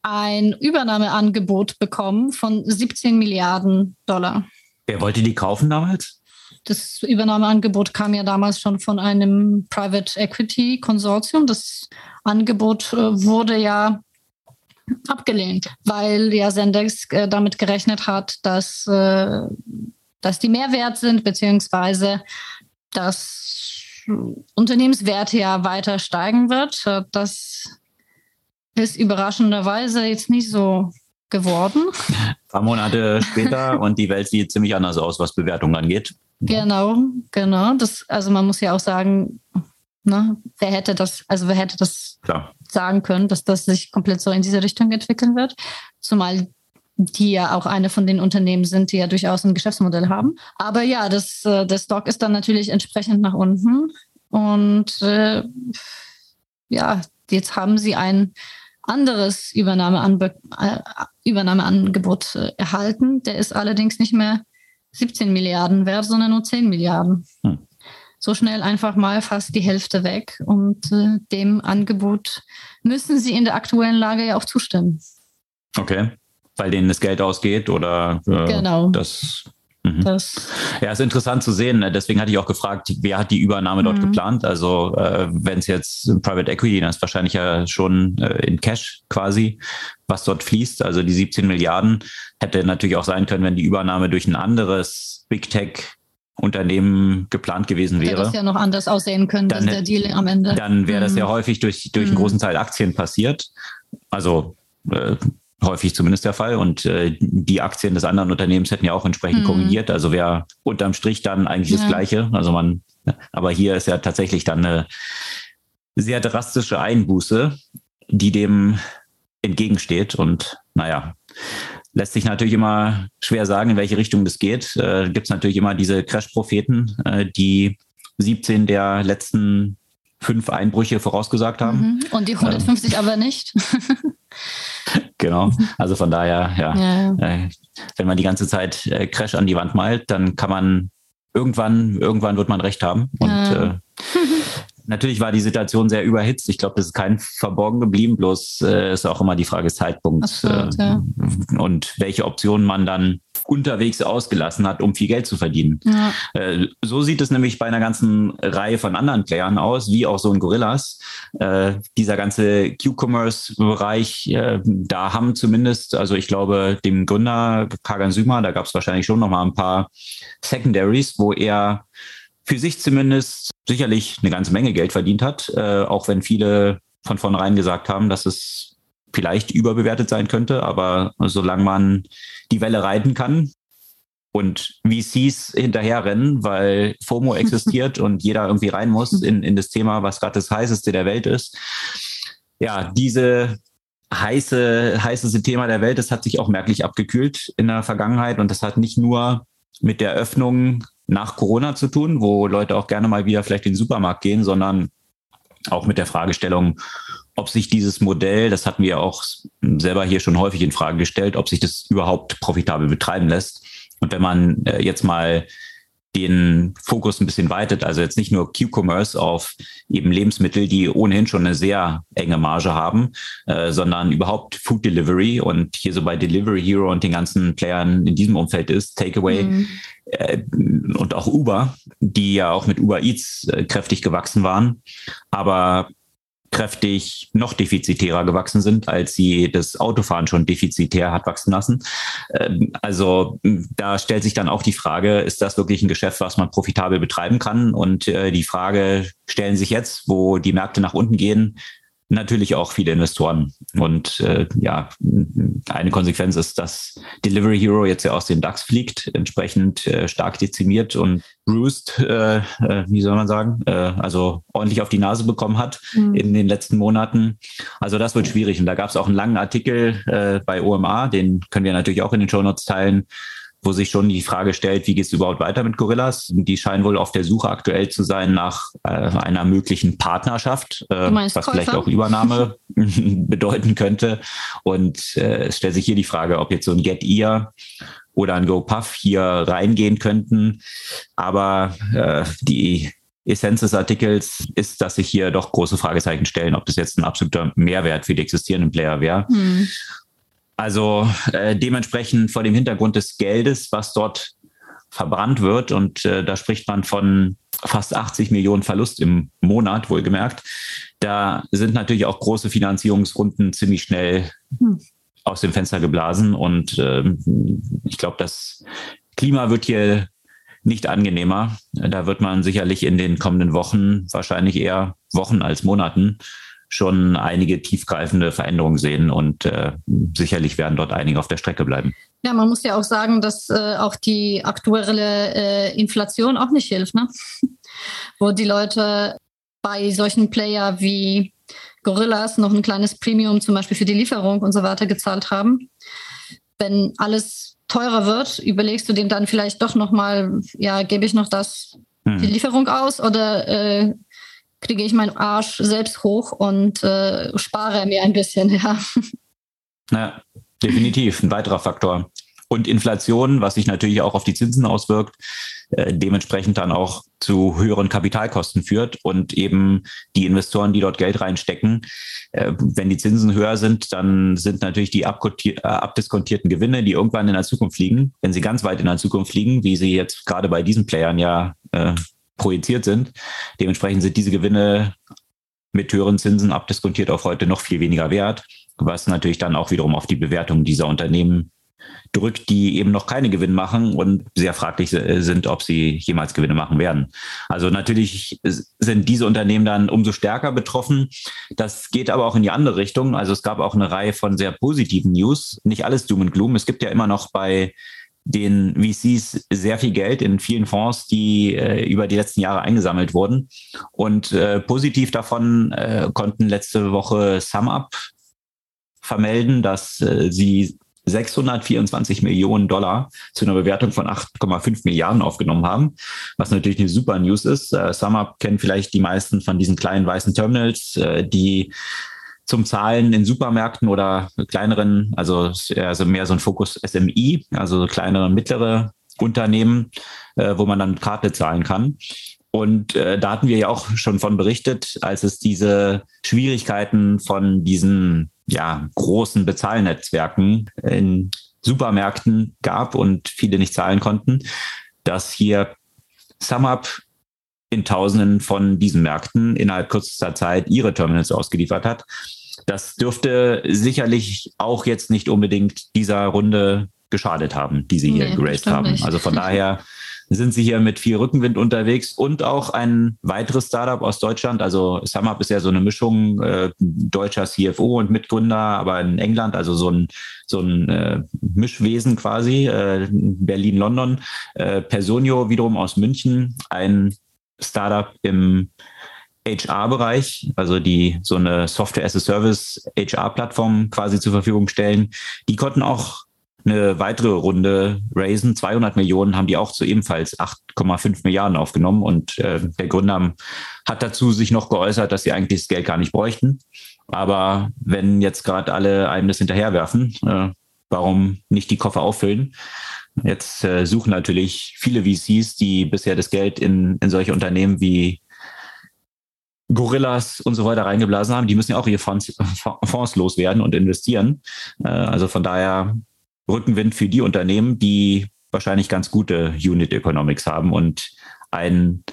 [0.01, 4.47] ein Übernahmeangebot bekommen von 17 Milliarden Dollar.
[4.85, 6.21] Wer wollte die kaufen damals?
[6.63, 11.45] Das Übernahmeangebot kam ja damals schon von einem Private Equity Konsortium.
[11.45, 11.89] Das
[12.23, 14.01] Angebot äh, wurde ja
[15.07, 19.41] abgelehnt, weil ja Sendex äh, damit gerechnet hat, dass, äh,
[20.21, 22.21] dass die Mehrwert sind, beziehungsweise
[22.91, 23.76] dass
[24.55, 26.83] Unternehmenswerte ja weiter steigen wird.
[27.11, 27.65] Das
[28.75, 30.91] ist überraschenderweise jetzt nicht so
[31.29, 31.83] geworden.
[32.09, 36.15] Ein paar Monate später und die Welt sieht ziemlich anders aus, was Bewertungen angeht.
[36.39, 37.73] Genau, genau.
[37.73, 39.41] Das, also man muss ja auch sagen,
[40.03, 42.53] ne, wer hätte das, also wer hätte das Klar.
[42.69, 45.55] sagen können, dass das sich komplett so in diese Richtung entwickeln wird.
[45.99, 46.47] Zumal
[46.97, 50.35] die ja auch eine von den Unternehmen sind, die ja durchaus ein Geschäftsmodell haben.
[50.55, 53.91] Aber ja, das, äh, der Stock ist dann natürlich entsprechend nach unten.
[54.29, 55.43] Und äh,
[56.69, 58.33] ja, jetzt haben sie ein
[58.81, 60.79] anderes Übernahmeanbe äh,
[61.23, 63.21] Übernahmeangebot äh, erhalten.
[63.23, 64.41] Der ist allerdings nicht mehr
[64.93, 67.25] 17 Milliarden wert, sondern nur 10 Milliarden.
[67.43, 67.59] Hm.
[68.19, 70.41] So schnell einfach mal fast die Hälfte weg.
[70.45, 72.41] Und äh, dem Angebot
[72.81, 74.99] müssen sie in der aktuellen Lage ja auch zustimmen.
[75.77, 76.11] Okay
[76.57, 78.89] weil denen das Geld ausgeht oder äh, genau.
[78.89, 79.45] das
[79.83, 80.03] mhm.
[80.03, 80.35] das.
[80.81, 81.83] Ja, ist interessant zu sehen.
[81.93, 84.01] Deswegen hatte ich auch gefragt, wer hat die Übernahme dort mhm.
[84.01, 84.45] geplant?
[84.45, 89.01] Also äh, wenn es jetzt Private Equity, dann ist wahrscheinlich ja schon äh, in Cash
[89.09, 89.59] quasi,
[90.07, 90.83] was dort fließt.
[90.83, 91.99] Also die 17 Milliarden
[92.39, 95.93] hätte natürlich auch sein können, wenn die Übernahme durch ein anderes Big Tech
[96.39, 98.11] Unternehmen geplant gewesen wäre.
[98.11, 100.53] Hätte das ja noch anders aussehen können, dann, der Deal am Ende.
[100.53, 101.03] Dann wäre mhm.
[101.03, 102.19] das ja häufig durch, durch einen mhm.
[102.19, 103.47] großen Teil Aktien passiert.
[104.11, 104.55] Also
[104.91, 105.15] äh,
[105.63, 106.55] häufig zumindest der Fall.
[106.55, 109.47] Und äh, die Aktien des anderen Unternehmens hätten ja auch entsprechend mhm.
[109.47, 109.89] korrigiert.
[109.89, 111.77] Also wäre unterm Strich dann eigentlich ja.
[111.77, 112.29] das Gleiche.
[112.33, 112.81] Also man,
[113.31, 114.87] aber hier ist ja tatsächlich dann eine
[115.95, 117.57] sehr drastische Einbuße,
[118.09, 118.79] die dem
[119.41, 120.15] entgegensteht.
[120.15, 121.15] Und naja,
[121.93, 124.75] lässt sich natürlich immer schwer sagen, in welche Richtung das geht.
[124.75, 127.77] Äh, Gibt es natürlich immer diese Crash-Propheten, äh, die
[128.19, 129.77] 17 der letzten
[130.19, 131.79] fünf Einbrüche vorausgesagt haben.
[131.79, 131.99] Mhm.
[132.11, 133.53] Und die 150 ähm, aber nicht.
[135.17, 135.51] genau.
[135.77, 137.15] Also von daher, ja, ja.
[137.17, 137.49] Äh,
[137.97, 140.91] wenn man die ganze Zeit äh, Crash an die Wand malt, dann kann man
[141.33, 143.09] irgendwann, irgendwann wird man recht haben.
[143.19, 143.63] Und ja.
[143.65, 143.73] äh,
[144.85, 146.49] natürlich war die Situation sehr überhitzt.
[146.49, 149.75] Ich glaube, das ist kein verborgen geblieben, bloß äh, ist auch immer die Frage des
[149.75, 155.37] Zeitpunkts Absolut, äh, und welche Optionen man dann unterwegs ausgelassen hat, um viel Geld zu
[155.37, 155.79] verdienen.
[155.83, 156.13] Ja.
[156.33, 160.19] Äh, so sieht es nämlich bei einer ganzen Reihe von anderen Playern aus, wie auch
[160.19, 160.99] so ein Gorillas.
[161.39, 168.41] Äh, dieser ganze Q-Commerce-Bereich, äh, da haben zumindest, also ich glaube, dem Gründer Kagan Sümer,
[168.41, 169.89] da gab es wahrscheinlich schon noch mal ein paar
[170.43, 171.85] Secondaries, wo er
[172.43, 177.55] für sich zumindest sicherlich eine ganze Menge Geld verdient hat, auch wenn viele von vornherein
[177.55, 178.66] gesagt haben, dass es
[179.13, 180.63] vielleicht überbewertet sein könnte.
[180.63, 182.03] Aber solange man
[182.51, 183.51] die Welle reiten kann,
[184.37, 190.03] und VCs hinterherrennen, weil FOMO existiert und jeder irgendwie rein muss in, in das Thema,
[190.03, 191.57] was gerade das heißeste der Welt ist.
[192.59, 193.57] Ja, diese
[194.13, 198.49] heiße, heißeste Thema der Welt, das hat sich auch merklich abgekühlt in der Vergangenheit und
[198.49, 199.45] das hat nicht nur
[199.81, 203.73] mit der Öffnung nach Corona zu tun, wo Leute auch gerne mal wieder vielleicht in
[203.73, 204.89] den Supermarkt gehen, sondern
[205.69, 206.79] auch mit der Fragestellung,
[207.37, 209.23] ob sich dieses Modell, das hatten wir auch
[209.61, 213.63] selber hier schon häufig in Frage gestellt, ob sich das überhaupt profitabel betreiben lässt.
[213.99, 215.45] Und wenn man äh, jetzt mal
[216.15, 219.53] den Fokus ein bisschen weitet, also jetzt nicht nur Q-Commerce auf
[219.87, 223.11] eben Lebensmittel, die ohnehin schon eine sehr enge Marge haben,
[223.45, 228.07] äh, sondern überhaupt Food Delivery und hier so bei Delivery Hero und den ganzen Playern
[228.07, 229.67] in diesem Umfeld ist, Takeaway mhm.
[230.05, 230.39] äh,
[230.97, 234.81] und auch Uber, die ja auch mit Uber Eats äh, kräftig gewachsen waren.
[235.29, 235.89] Aber
[236.51, 241.83] kräftig noch defizitärer gewachsen sind, als sie das Autofahren schon defizitär hat wachsen lassen.
[242.33, 246.37] Ähm, also da stellt sich dann auch die Frage, ist das wirklich ein Geschäft, was
[246.37, 247.73] man profitabel betreiben kann?
[247.73, 251.57] Und äh, die Frage stellen sich jetzt, wo die Märkte nach unten gehen,
[252.09, 253.53] natürlich auch viele Investoren.
[253.77, 254.89] Und äh, ja,
[255.69, 260.39] eine Konsequenz ist, dass Delivery Hero jetzt ja aus dem DAX fliegt, entsprechend äh, stark
[260.39, 265.25] dezimiert und bruised, äh, äh, wie soll man sagen, äh, also ordentlich auf die Nase
[265.25, 266.15] bekommen hat mhm.
[266.15, 267.39] in den letzten Monaten.
[267.79, 268.59] Also das wird schwierig.
[268.59, 272.01] Und da gab es auch einen langen Artikel äh, bei OMA, den können wir natürlich
[272.01, 273.07] auch in den Show Notes teilen,
[273.67, 276.31] wo sich schon die Frage stellt, wie geht es überhaupt weiter mit Gorillas?
[276.33, 281.11] Die scheinen wohl auf der Suche aktuell zu sein nach äh, einer möglichen Partnerschaft, äh,
[281.11, 281.51] was Käufer?
[281.51, 284.21] vielleicht auch Übernahme bedeuten könnte.
[284.63, 287.53] Und äh, es stellt sich hier die Frage, ob jetzt so ein Get Ear
[288.13, 290.61] oder ein GoPuff hier reingehen könnten.
[291.17, 292.89] Aber äh, die
[293.25, 297.03] Essenz des Artikels ist, dass sich hier doch große Fragezeichen stellen, ob das jetzt ein
[297.03, 299.27] absoluter Mehrwert für die existierenden Player wäre.
[299.27, 299.67] Hm.
[300.57, 304.31] Also äh, dementsprechend vor dem Hintergrund des Geldes, was dort
[304.89, 310.43] verbrannt wird, und äh, da spricht man von fast 80 Millionen Verlust im Monat, wohlgemerkt,
[310.99, 314.79] da sind natürlich auch große Finanzierungsrunden ziemlich schnell hm.
[315.23, 316.33] aus dem Fenster geblasen.
[316.33, 317.03] Und äh,
[317.83, 318.63] ich glaube, das
[319.15, 320.07] Klima wird hier
[320.63, 321.57] nicht angenehmer.
[321.71, 326.17] Da wird man sicherlich in den kommenden Wochen, wahrscheinlich eher Wochen als Monaten,
[326.69, 329.73] schon einige tiefgreifende Veränderungen sehen und äh,
[330.15, 331.93] sicherlich werden dort einige auf der Strecke bleiben.
[332.23, 336.67] Ja, man muss ja auch sagen, dass äh, auch die aktuelle äh, Inflation auch nicht
[336.67, 337.07] hilft, ne?
[338.19, 339.17] wo die Leute
[339.61, 341.33] bei solchen Player wie
[341.83, 345.69] Gorillas noch ein kleines Premium zum Beispiel für die Lieferung und so weiter gezahlt haben.
[346.59, 351.29] Wenn alles teurer wird, überlegst du dem dann vielleicht doch nochmal, ja, gebe ich noch
[351.29, 352.17] das, hm.
[352.19, 353.93] die Lieferung aus oder äh,
[354.67, 358.77] kriege ich meinen Arsch selbst hoch und äh, spare mir ein bisschen, ja.
[359.91, 360.21] Ja,
[360.61, 362.11] definitiv, ein weiterer Faktor.
[362.49, 365.15] Und Inflation, was sich natürlich auch auf die Zinsen auswirkt,
[365.71, 369.83] äh, dementsprechend dann auch zu höheren Kapitalkosten führt und eben
[370.15, 371.85] die Investoren, die dort Geld reinstecken,
[372.31, 377.27] äh, wenn die Zinsen höher sind, dann sind natürlich die äh, abdiskontierten Gewinne, die irgendwann
[377.27, 380.25] in der Zukunft liegen, wenn sie ganz weit in der Zukunft liegen, wie sie jetzt
[380.25, 381.95] gerade bei diesen Playern ja äh,
[382.37, 383.11] projiziert sind.
[383.59, 384.95] Dementsprechend sind diese Gewinne
[385.73, 388.43] mit höheren Zinsen abdiskontiert auf heute noch viel weniger wert,
[388.77, 391.51] was natürlich dann auch wiederum auf die Bewertung dieser Unternehmen
[392.11, 396.53] drückt, die eben noch keine Gewinne machen und sehr fraglich sind, ob sie jemals Gewinne
[396.53, 397.11] machen werden.
[397.49, 401.09] Also natürlich sind diese Unternehmen dann umso stärker betroffen.
[401.49, 403.15] Das geht aber auch in die andere Richtung.
[403.15, 405.59] Also es gab auch eine Reihe von sehr positiven News.
[405.63, 406.55] Nicht alles Doom und Gloom.
[406.55, 407.73] Es gibt ja immer noch bei
[408.27, 413.13] den VCs sehr viel Geld in vielen Fonds, die äh, über die letzten Jahre eingesammelt
[413.13, 413.49] wurden.
[413.91, 417.95] Und äh, positiv davon äh, konnten letzte Woche SumUp
[419.01, 425.95] vermelden, dass äh, sie 624 Millionen Dollar zu einer Bewertung von 8,5 Milliarden aufgenommen haben,
[426.37, 427.71] was natürlich eine super News ist.
[427.71, 431.73] Äh, SumUp kennen vielleicht die meisten von diesen kleinen weißen Terminals, äh, die
[432.47, 438.29] zum Zahlen in Supermärkten oder kleineren, also, also mehr so ein Fokus SMI, also kleinere,
[438.29, 439.91] mittlere Unternehmen,
[440.37, 441.97] äh, wo man dann Karte zahlen kann.
[442.51, 447.65] Und äh, da hatten wir ja auch schon von berichtet, als es diese Schwierigkeiten von
[447.65, 451.29] diesen ja, großen Bezahlnetzwerken in
[451.61, 454.39] Supermärkten gab und viele nicht zahlen konnten,
[455.03, 455.75] dass hier
[456.41, 457.01] SumUp
[457.69, 462.05] in Tausenden von diesen Märkten innerhalb kürzester Zeit ihre Terminals ausgeliefert hat
[462.67, 468.35] das dürfte sicherlich auch jetzt nicht unbedingt dieser Runde geschadet haben, die sie nee, hier
[468.35, 468.91] geraced haben.
[468.91, 469.05] Nicht.
[469.05, 469.79] Also von daher
[470.29, 474.61] sind sie hier mit viel Rückenwind unterwegs und auch ein weiteres Startup aus Deutschland.
[474.61, 479.55] Also SumUp ist ja so eine Mischung äh, deutscher CFO und Mitgründer, aber in England,
[479.55, 480.09] also so ein,
[480.45, 484.19] so ein äh, Mischwesen quasi, äh, Berlin, London.
[484.55, 487.15] Äh, Personio wiederum aus München, ein
[487.59, 488.69] Startup im
[489.47, 495.09] HR-Bereich, also die so eine Software as a Service HR-Plattform quasi zur Verfügung stellen.
[495.49, 496.27] Die konnten auch
[496.65, 498.55] eine weitere Runde raisen.
[498.55, 502.03] 200 Millionen haben die auch zu ebenfalls 8,5 Milliarden aufgenommen.
[502.03, 503.33] Und äh, der Gründer
[503.87, 506.59] hat dazu sich noch geäußert, dass sie eigentlich das Geld gar nicht bräuchten.
[507.07, 510.49] Aber wenn jetzt gerade alle einem das hinterherwerfen, äh,
[510.89, 512.53] warum nicht die Koffer auffüllen?
[513.23, 518.21] Jetzt äh, suchen natürlich viele VCs, die bisher das Geld in, in solche Unternehmen wie
[519.73, 522.35] Gorillas und so weiter reingeblasen haben, die müssen ja auch ihre Fonds,
[522.85, 524.41] Fonds loswerden und investieren.
[524.83, 525.95] Äh, also von daher
[526.49, 531.11] Rückenwind für die Unternehmen, die wahrscheinlich ganz gute Unit Economics haben und
[531.51, 532.03] einen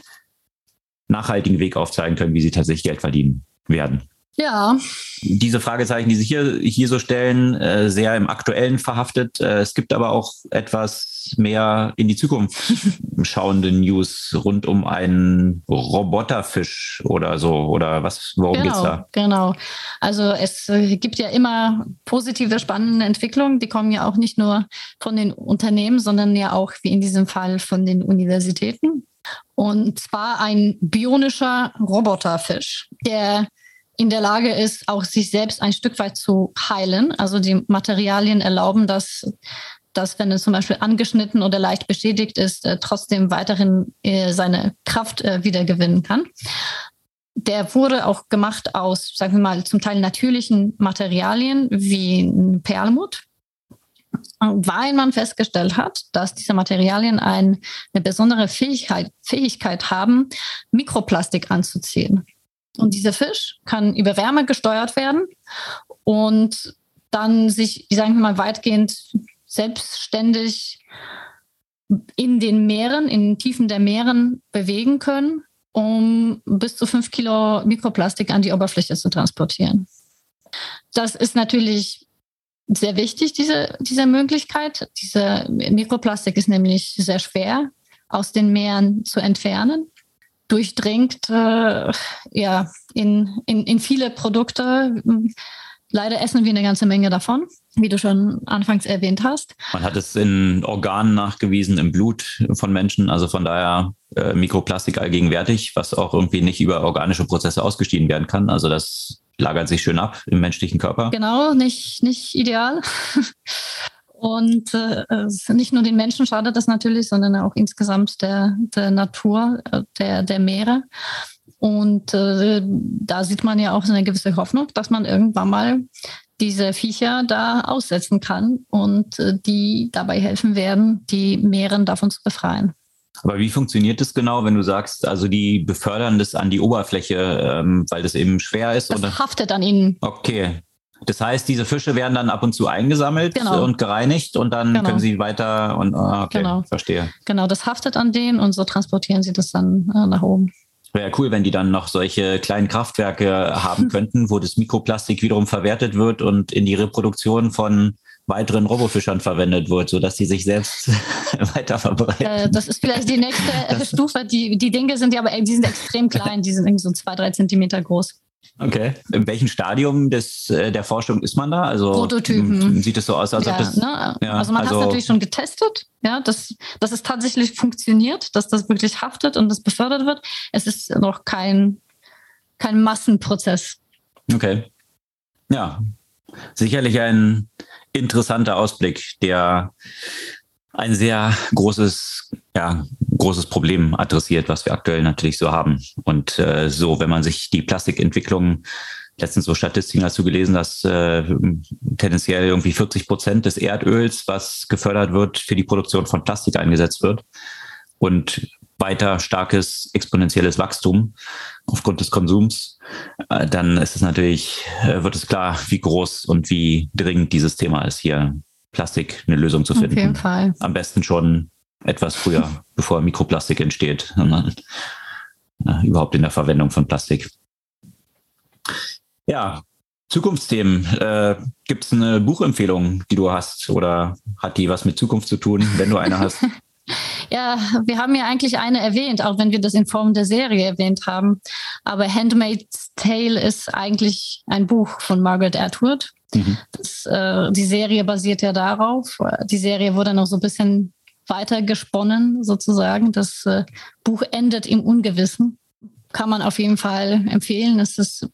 [1.09, 4.03] nachhaltigen Weg aufzeigen können, wie sie tatsächlich Geld verdienen werden.
[4.37, 4.77] Ja.
[5.23, 9.41] Diese Fragezeichen, die sich hier, hier so stellen, äh, sehr im Aktuellen verhaftet.
[9.41, 12.57] Äh, es gibt aber auch etwas mehr in die Zukunft
[13.23, 17.55] schauende News rund um einen Roboterfisch oder so.
[17.55, 19.09] Oder was, worum genau, geht's da?
[19.13, 19.55] Genau.
[20.01, 23.61] Also es äh, gibt ja immer positive, spannende Entwicklungen.
[23.61, 24.67] Die kommen ja auch nicht nur
[25.01, 29.07] von den Unternehmen, sondern ja auch, wie in diesem Fall, von den Universitäten.
[29.55, 33.49] Und zwar ein bionischer Roboterfisch, der
[33.97, 37.13] in der Lage ist, auch sich selbst ein Stück weit zu heilen.
[37.13, 39.25] Also die Materialien erlauben das,
[39.93, 44.75] dass wenn es zum Beispiel angeschnitten oder leicht beschädigt ist, äh, trotzdem weiterhin äh, seine
[44.85, 46.25] Kraft äh, wiedergewinnen kann.
[47.37, 52.33] Der wurde auch gemacht aus, sagen wir mal, zum Teil natürlichen Materialien wie
[52.63, 53.25] Perlmutt,
[54.41, 57.61] weil man festgestellt hat, dass diese Materialien ein,
[57.93, 60.29] eine besondere Fähigkeit, Fähigkeit haben,
[60.71, 62.25] Mikroplastik anzuziehen.
[62.79, 65.27] Und dieser Fisch kann über Wärme gesteuert werden
[66.03, 66.75] und
[67.11, 69.13] dann sich, sagen wir mal, weitgehend
[69.47, 70.81] selbstständig
[72.17, 77.65] in den Meeren, in den Tiefen der Meeren bewegen können, um bis zu fünf Kilo
[77.65, 79.87] Mikroplastik an die Oberfläche zu transportieren.
[80.93, 82.07] Das ist natürlich
[82.67, 84.89] sehr wichtig, diese, diese Möglichkeit.
[85.01, 87.71] Diese Mikroplastik ist nämlich sehr schwer
[88.09, 89.91] aus den Meeren zu entfernen
[90.55, 91.91] durchdringt äh,
[92.31, 95.03] ja, in, in, in viele Produkte.
[95.91, 99.57] Leider essen wir eine ganze Menge davon, wie du schon anfangs erwähnt hast.
[99.73, 104.99] Man hat es in Organen nachgewiesen, im Blut von Menschen, also von daher äh, Mikroplastik
[104.99, 108.49] allgegenwärtig, was auch irgendwie nicht über organische Prozesse ausgeschieden werden kann.
[108.49, 111.11] Also das lagert sich schön ab im menschlichen Körper.
[111.11, 112.81] Genau, nicht, nicht ideal.
[114.25, 115.05] Und äh,
[115.53, 120.23] nicht nur den Menschen schadet das natürlich, sondern auch insgesamt der, der Natur, äh, der,
[120.23, 120.85] der Meere.
[121.59, 125.81] Und äh, da sieht man ja auch so eine gewisse Hoffnung, dass man irgendwann mal
[126.41, 132.21] diese Viecher da aussetzen kann und äh, die dabei helfen werden, die Meeren davon zu
[132.25, 132.73] befreien.
[133.23, 137.61] Aber wie funktioniert das genau, wenn du sagst, also die befördern das an die Oberfläche,
[137.61, 138.89] ähm, weil das eben schwer ist?
[138.89, 139.19] Das oder?
[139.19, 139.99] haftet an ihnen.
[140.01, 140.63] Okay,
[141.07, 143.63] das heißt, diese Fische werden dann ab und zu eingesammelt genau.
[143.65, 144.89] und gereinigt und dann genau.
[144.89, 146.63] können sie weiter und ah, okay, genau.
[146.63, 147.11] verstehe.
[147.25, 150.53] Genau, das haftet an denen und so transportieren sie das dann äh, nach oben.
[150.93, 155.47] Wäre cool, wenn die dann noch solche kleinen Kraftwerke haben könnten, wo das Mikroplastik wiederum
[155.47, 160.89] verwertet wird und in die Reproduktion von weiteren Robofischern verwendet wird, sodass die sich selbst
[161.55, 162.25] weiter verbreiten.
[162.25, 164.25] Äh, das ist vielleicht die nächste das Stufe.
[164.25, 167.15] Die, die Dinge sind ja aber die sind extrem klein, die sind irgendwie so zwei,
[167.17, 168.21] drei Zentimeter groß.
[168.59, 168.95] Okay.
[169.13, 171.63] In welchem Stadium des, äh, der Forschung ist man da?
[171.65, 172.83] Also Prototypen.
[172.83, 173.77] Sieht es so aus, als ja, ob das.
[173.77, 174.17] Ne?
[174.23, 178.35] Ja, also man also, hat es natürlich schon getestet, ja, dass, dass es tatsächlich funktioniert,
[178.37, 180.23] dass das wirklich haftet und das befördert wird.
[180.53, 181.81] Es ist noch kein,
[182.59, 183.77] kein Massenprozess.
[184.33, 184.65] Okay.
[185.51, 185.81] Ja.
[186.55, 187.49] Sicherlich ein
[187.93, 189.73] interessanter Ausblick, der
[190.73, 192.85] ein sehr großes, ja,
[193.17, 195.79] großes Problem adressiert, was wir aktuell natürlich so haben.
[196.05, 198.63] Und äh, so, wenn man sich die Plastikentwicklung
[199.19, 201.25] letztens so Statistiken dazu gelesen, dass äh,
[201.97, 207.03] tendenziell irgendwie 40 Prozent des Erdöls, was gefördert wird, für die Produktion von Plastik eingesetzt
[207.03, 207.25] wird.
[207.99, 208.49] Und
[208.79, 211.15] weiter starkes exponentielles Wachstum
[211.67, 212.79] aufgrund des Konsums,
[213.31, 217.57] äh, dann ist es natürlich, äh, wird es klar, wie groß und wie dringend dieses
[217.57, 218.35] Thema ist hier
[218.73, 219.93] Plastik eine Lösung zu finden.
[219.93, 220.55] Auf jeden Fall.
[220.59, 221.51] Am besten schon
[221.83, 224.55] etwas früher, bevor Mikroplastik entsteht, sondern
[225.67, 227.31] äh, überhaupt in der Verwendung von Plastik.
[229.27, 229.63] Ja,
[230.09, 230.85] Zukunftsthemen.
[231.01, 235.37] Äh, Gibt es eine Buchempfehlung, die du hast oder hat die was mit Zukunft zu
[235.37, 236.39] tun, wenn du eine hast?
[237.31, 240.67] Ja, wir haben ja eigentlich eine erwähnt, auch wenn wir das in Form der Serie
[240.67, 241.41] erwähnt haben.
[241.83, 246.11] Aber Handmaid's Tale ist eigentlich ein Buch von Margaret Atwood.
[246.35, 246.59] Mhm.
[246.73, 249.19] Das, äh, die Serie basiert ja darauf.
[249.51, 250.93] Die Serie wurde noch so ein bisschen
[251.27, 253.13] weiter gesponnen, sozusagen.
[253.13, 253.65] Das äh,
[254.03, 255.59] Buch endet im Ungewissen
[256.15, 257.81] kann man auf jeden Fall empfehlen.
[257.81, 258.29] Es ist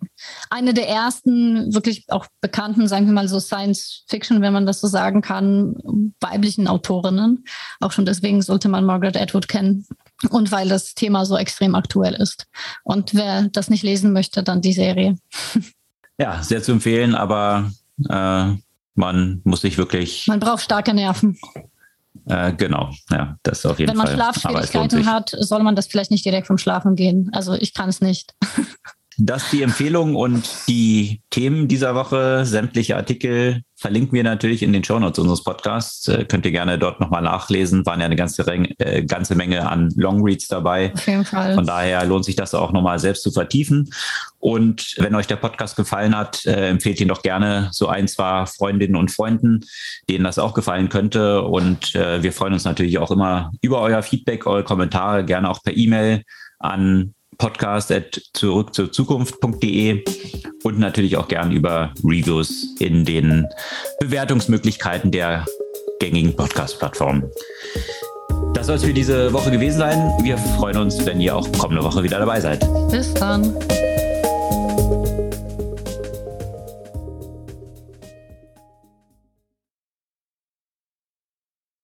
[0.51, 4.81] eine der ersten wirklich auch bekannten, sagen wir mal so Science Fiction, wenn man das
[4.81, 5.75] so sagen kann,
[6.21, 7.45] weiblichen Autorinnen.
[7.81, 9.87] Auch schon deswegen sollte man Margaret Atwood kennen
[10.29, 12.47] und weil das Thema so extrem aktuell ist.
[12.85, 15.17] Und wer das nicht lesen möchte, dann die Serie.
[16.19, 17.73] Ja, sehr zu empfehlen, aber
[18.11, 18.53] äh,
[18.95, 20.27] man muss sich wirklich.
[20.27, 21.39] Man braucht starke Nerven.
[22.27, 23.95] Äh, genau, ja, das auf jeden Fall.
[23.95, 24.35] Wenn man Fall.
[24.35, 27.31] Schlafschwierigkeiten hat, soll man das vielleicht nicht direkt vom Schlafen gehen.
[27.33, 28.35] Also ich kann es nicht.
[29.23, 32.47] Das die Empfehlung und die Themen dieser Woche.
[32.47, 36.09] Sämtliche Artikel verlinken wir natürlich in den Shownotes unseres Podcasts.
[36.09, 37.85] Äh, könnt ihr gerne dort nochmal nachlesen.
[37.85, 40.95] Waren ja eine ganze, äh, ganze Menge an Longreads dabei.
[40.95, 41.55] Auf jeden Fall.
[41.55, 43.91] Von daher lohnt sich das auch nochmal selbst zu vertiefen.
[44.39, 48.47] Und wenn euch der Podcast gefallen hat, äh, empfehlt ihn doch gerne so ein, zwei
[48.47, 49.61] Freundinnen und Freunden,
[50.09, 51.43] denen das auch gefallen könnte.
[51.43, 55.63] Und äh, wir freuen uns natürlich auch immer über euer Feedback, eure Kommentare, gerne auch
[55.63, 56.23] per E-Mail
[56.59, 57.93] an podcast
[58.35, 60.05] zurück zur Zukunft.de
[60.63, 63.47] und natürlich auch gern über Reviews in den
[63.99, 65.47] Bewertungsmöglichkeiten der
[65.99, 67.25] gängigen Podcast-Plattformen.
[68.53, 70.13] Das soll es für diese Woche gewesen sein.
[70.23, 72.61] Wir freuen uns, wenn ihr auch kommende Woche wieder dabei seid.
[72.91, 73.57] Bis dann.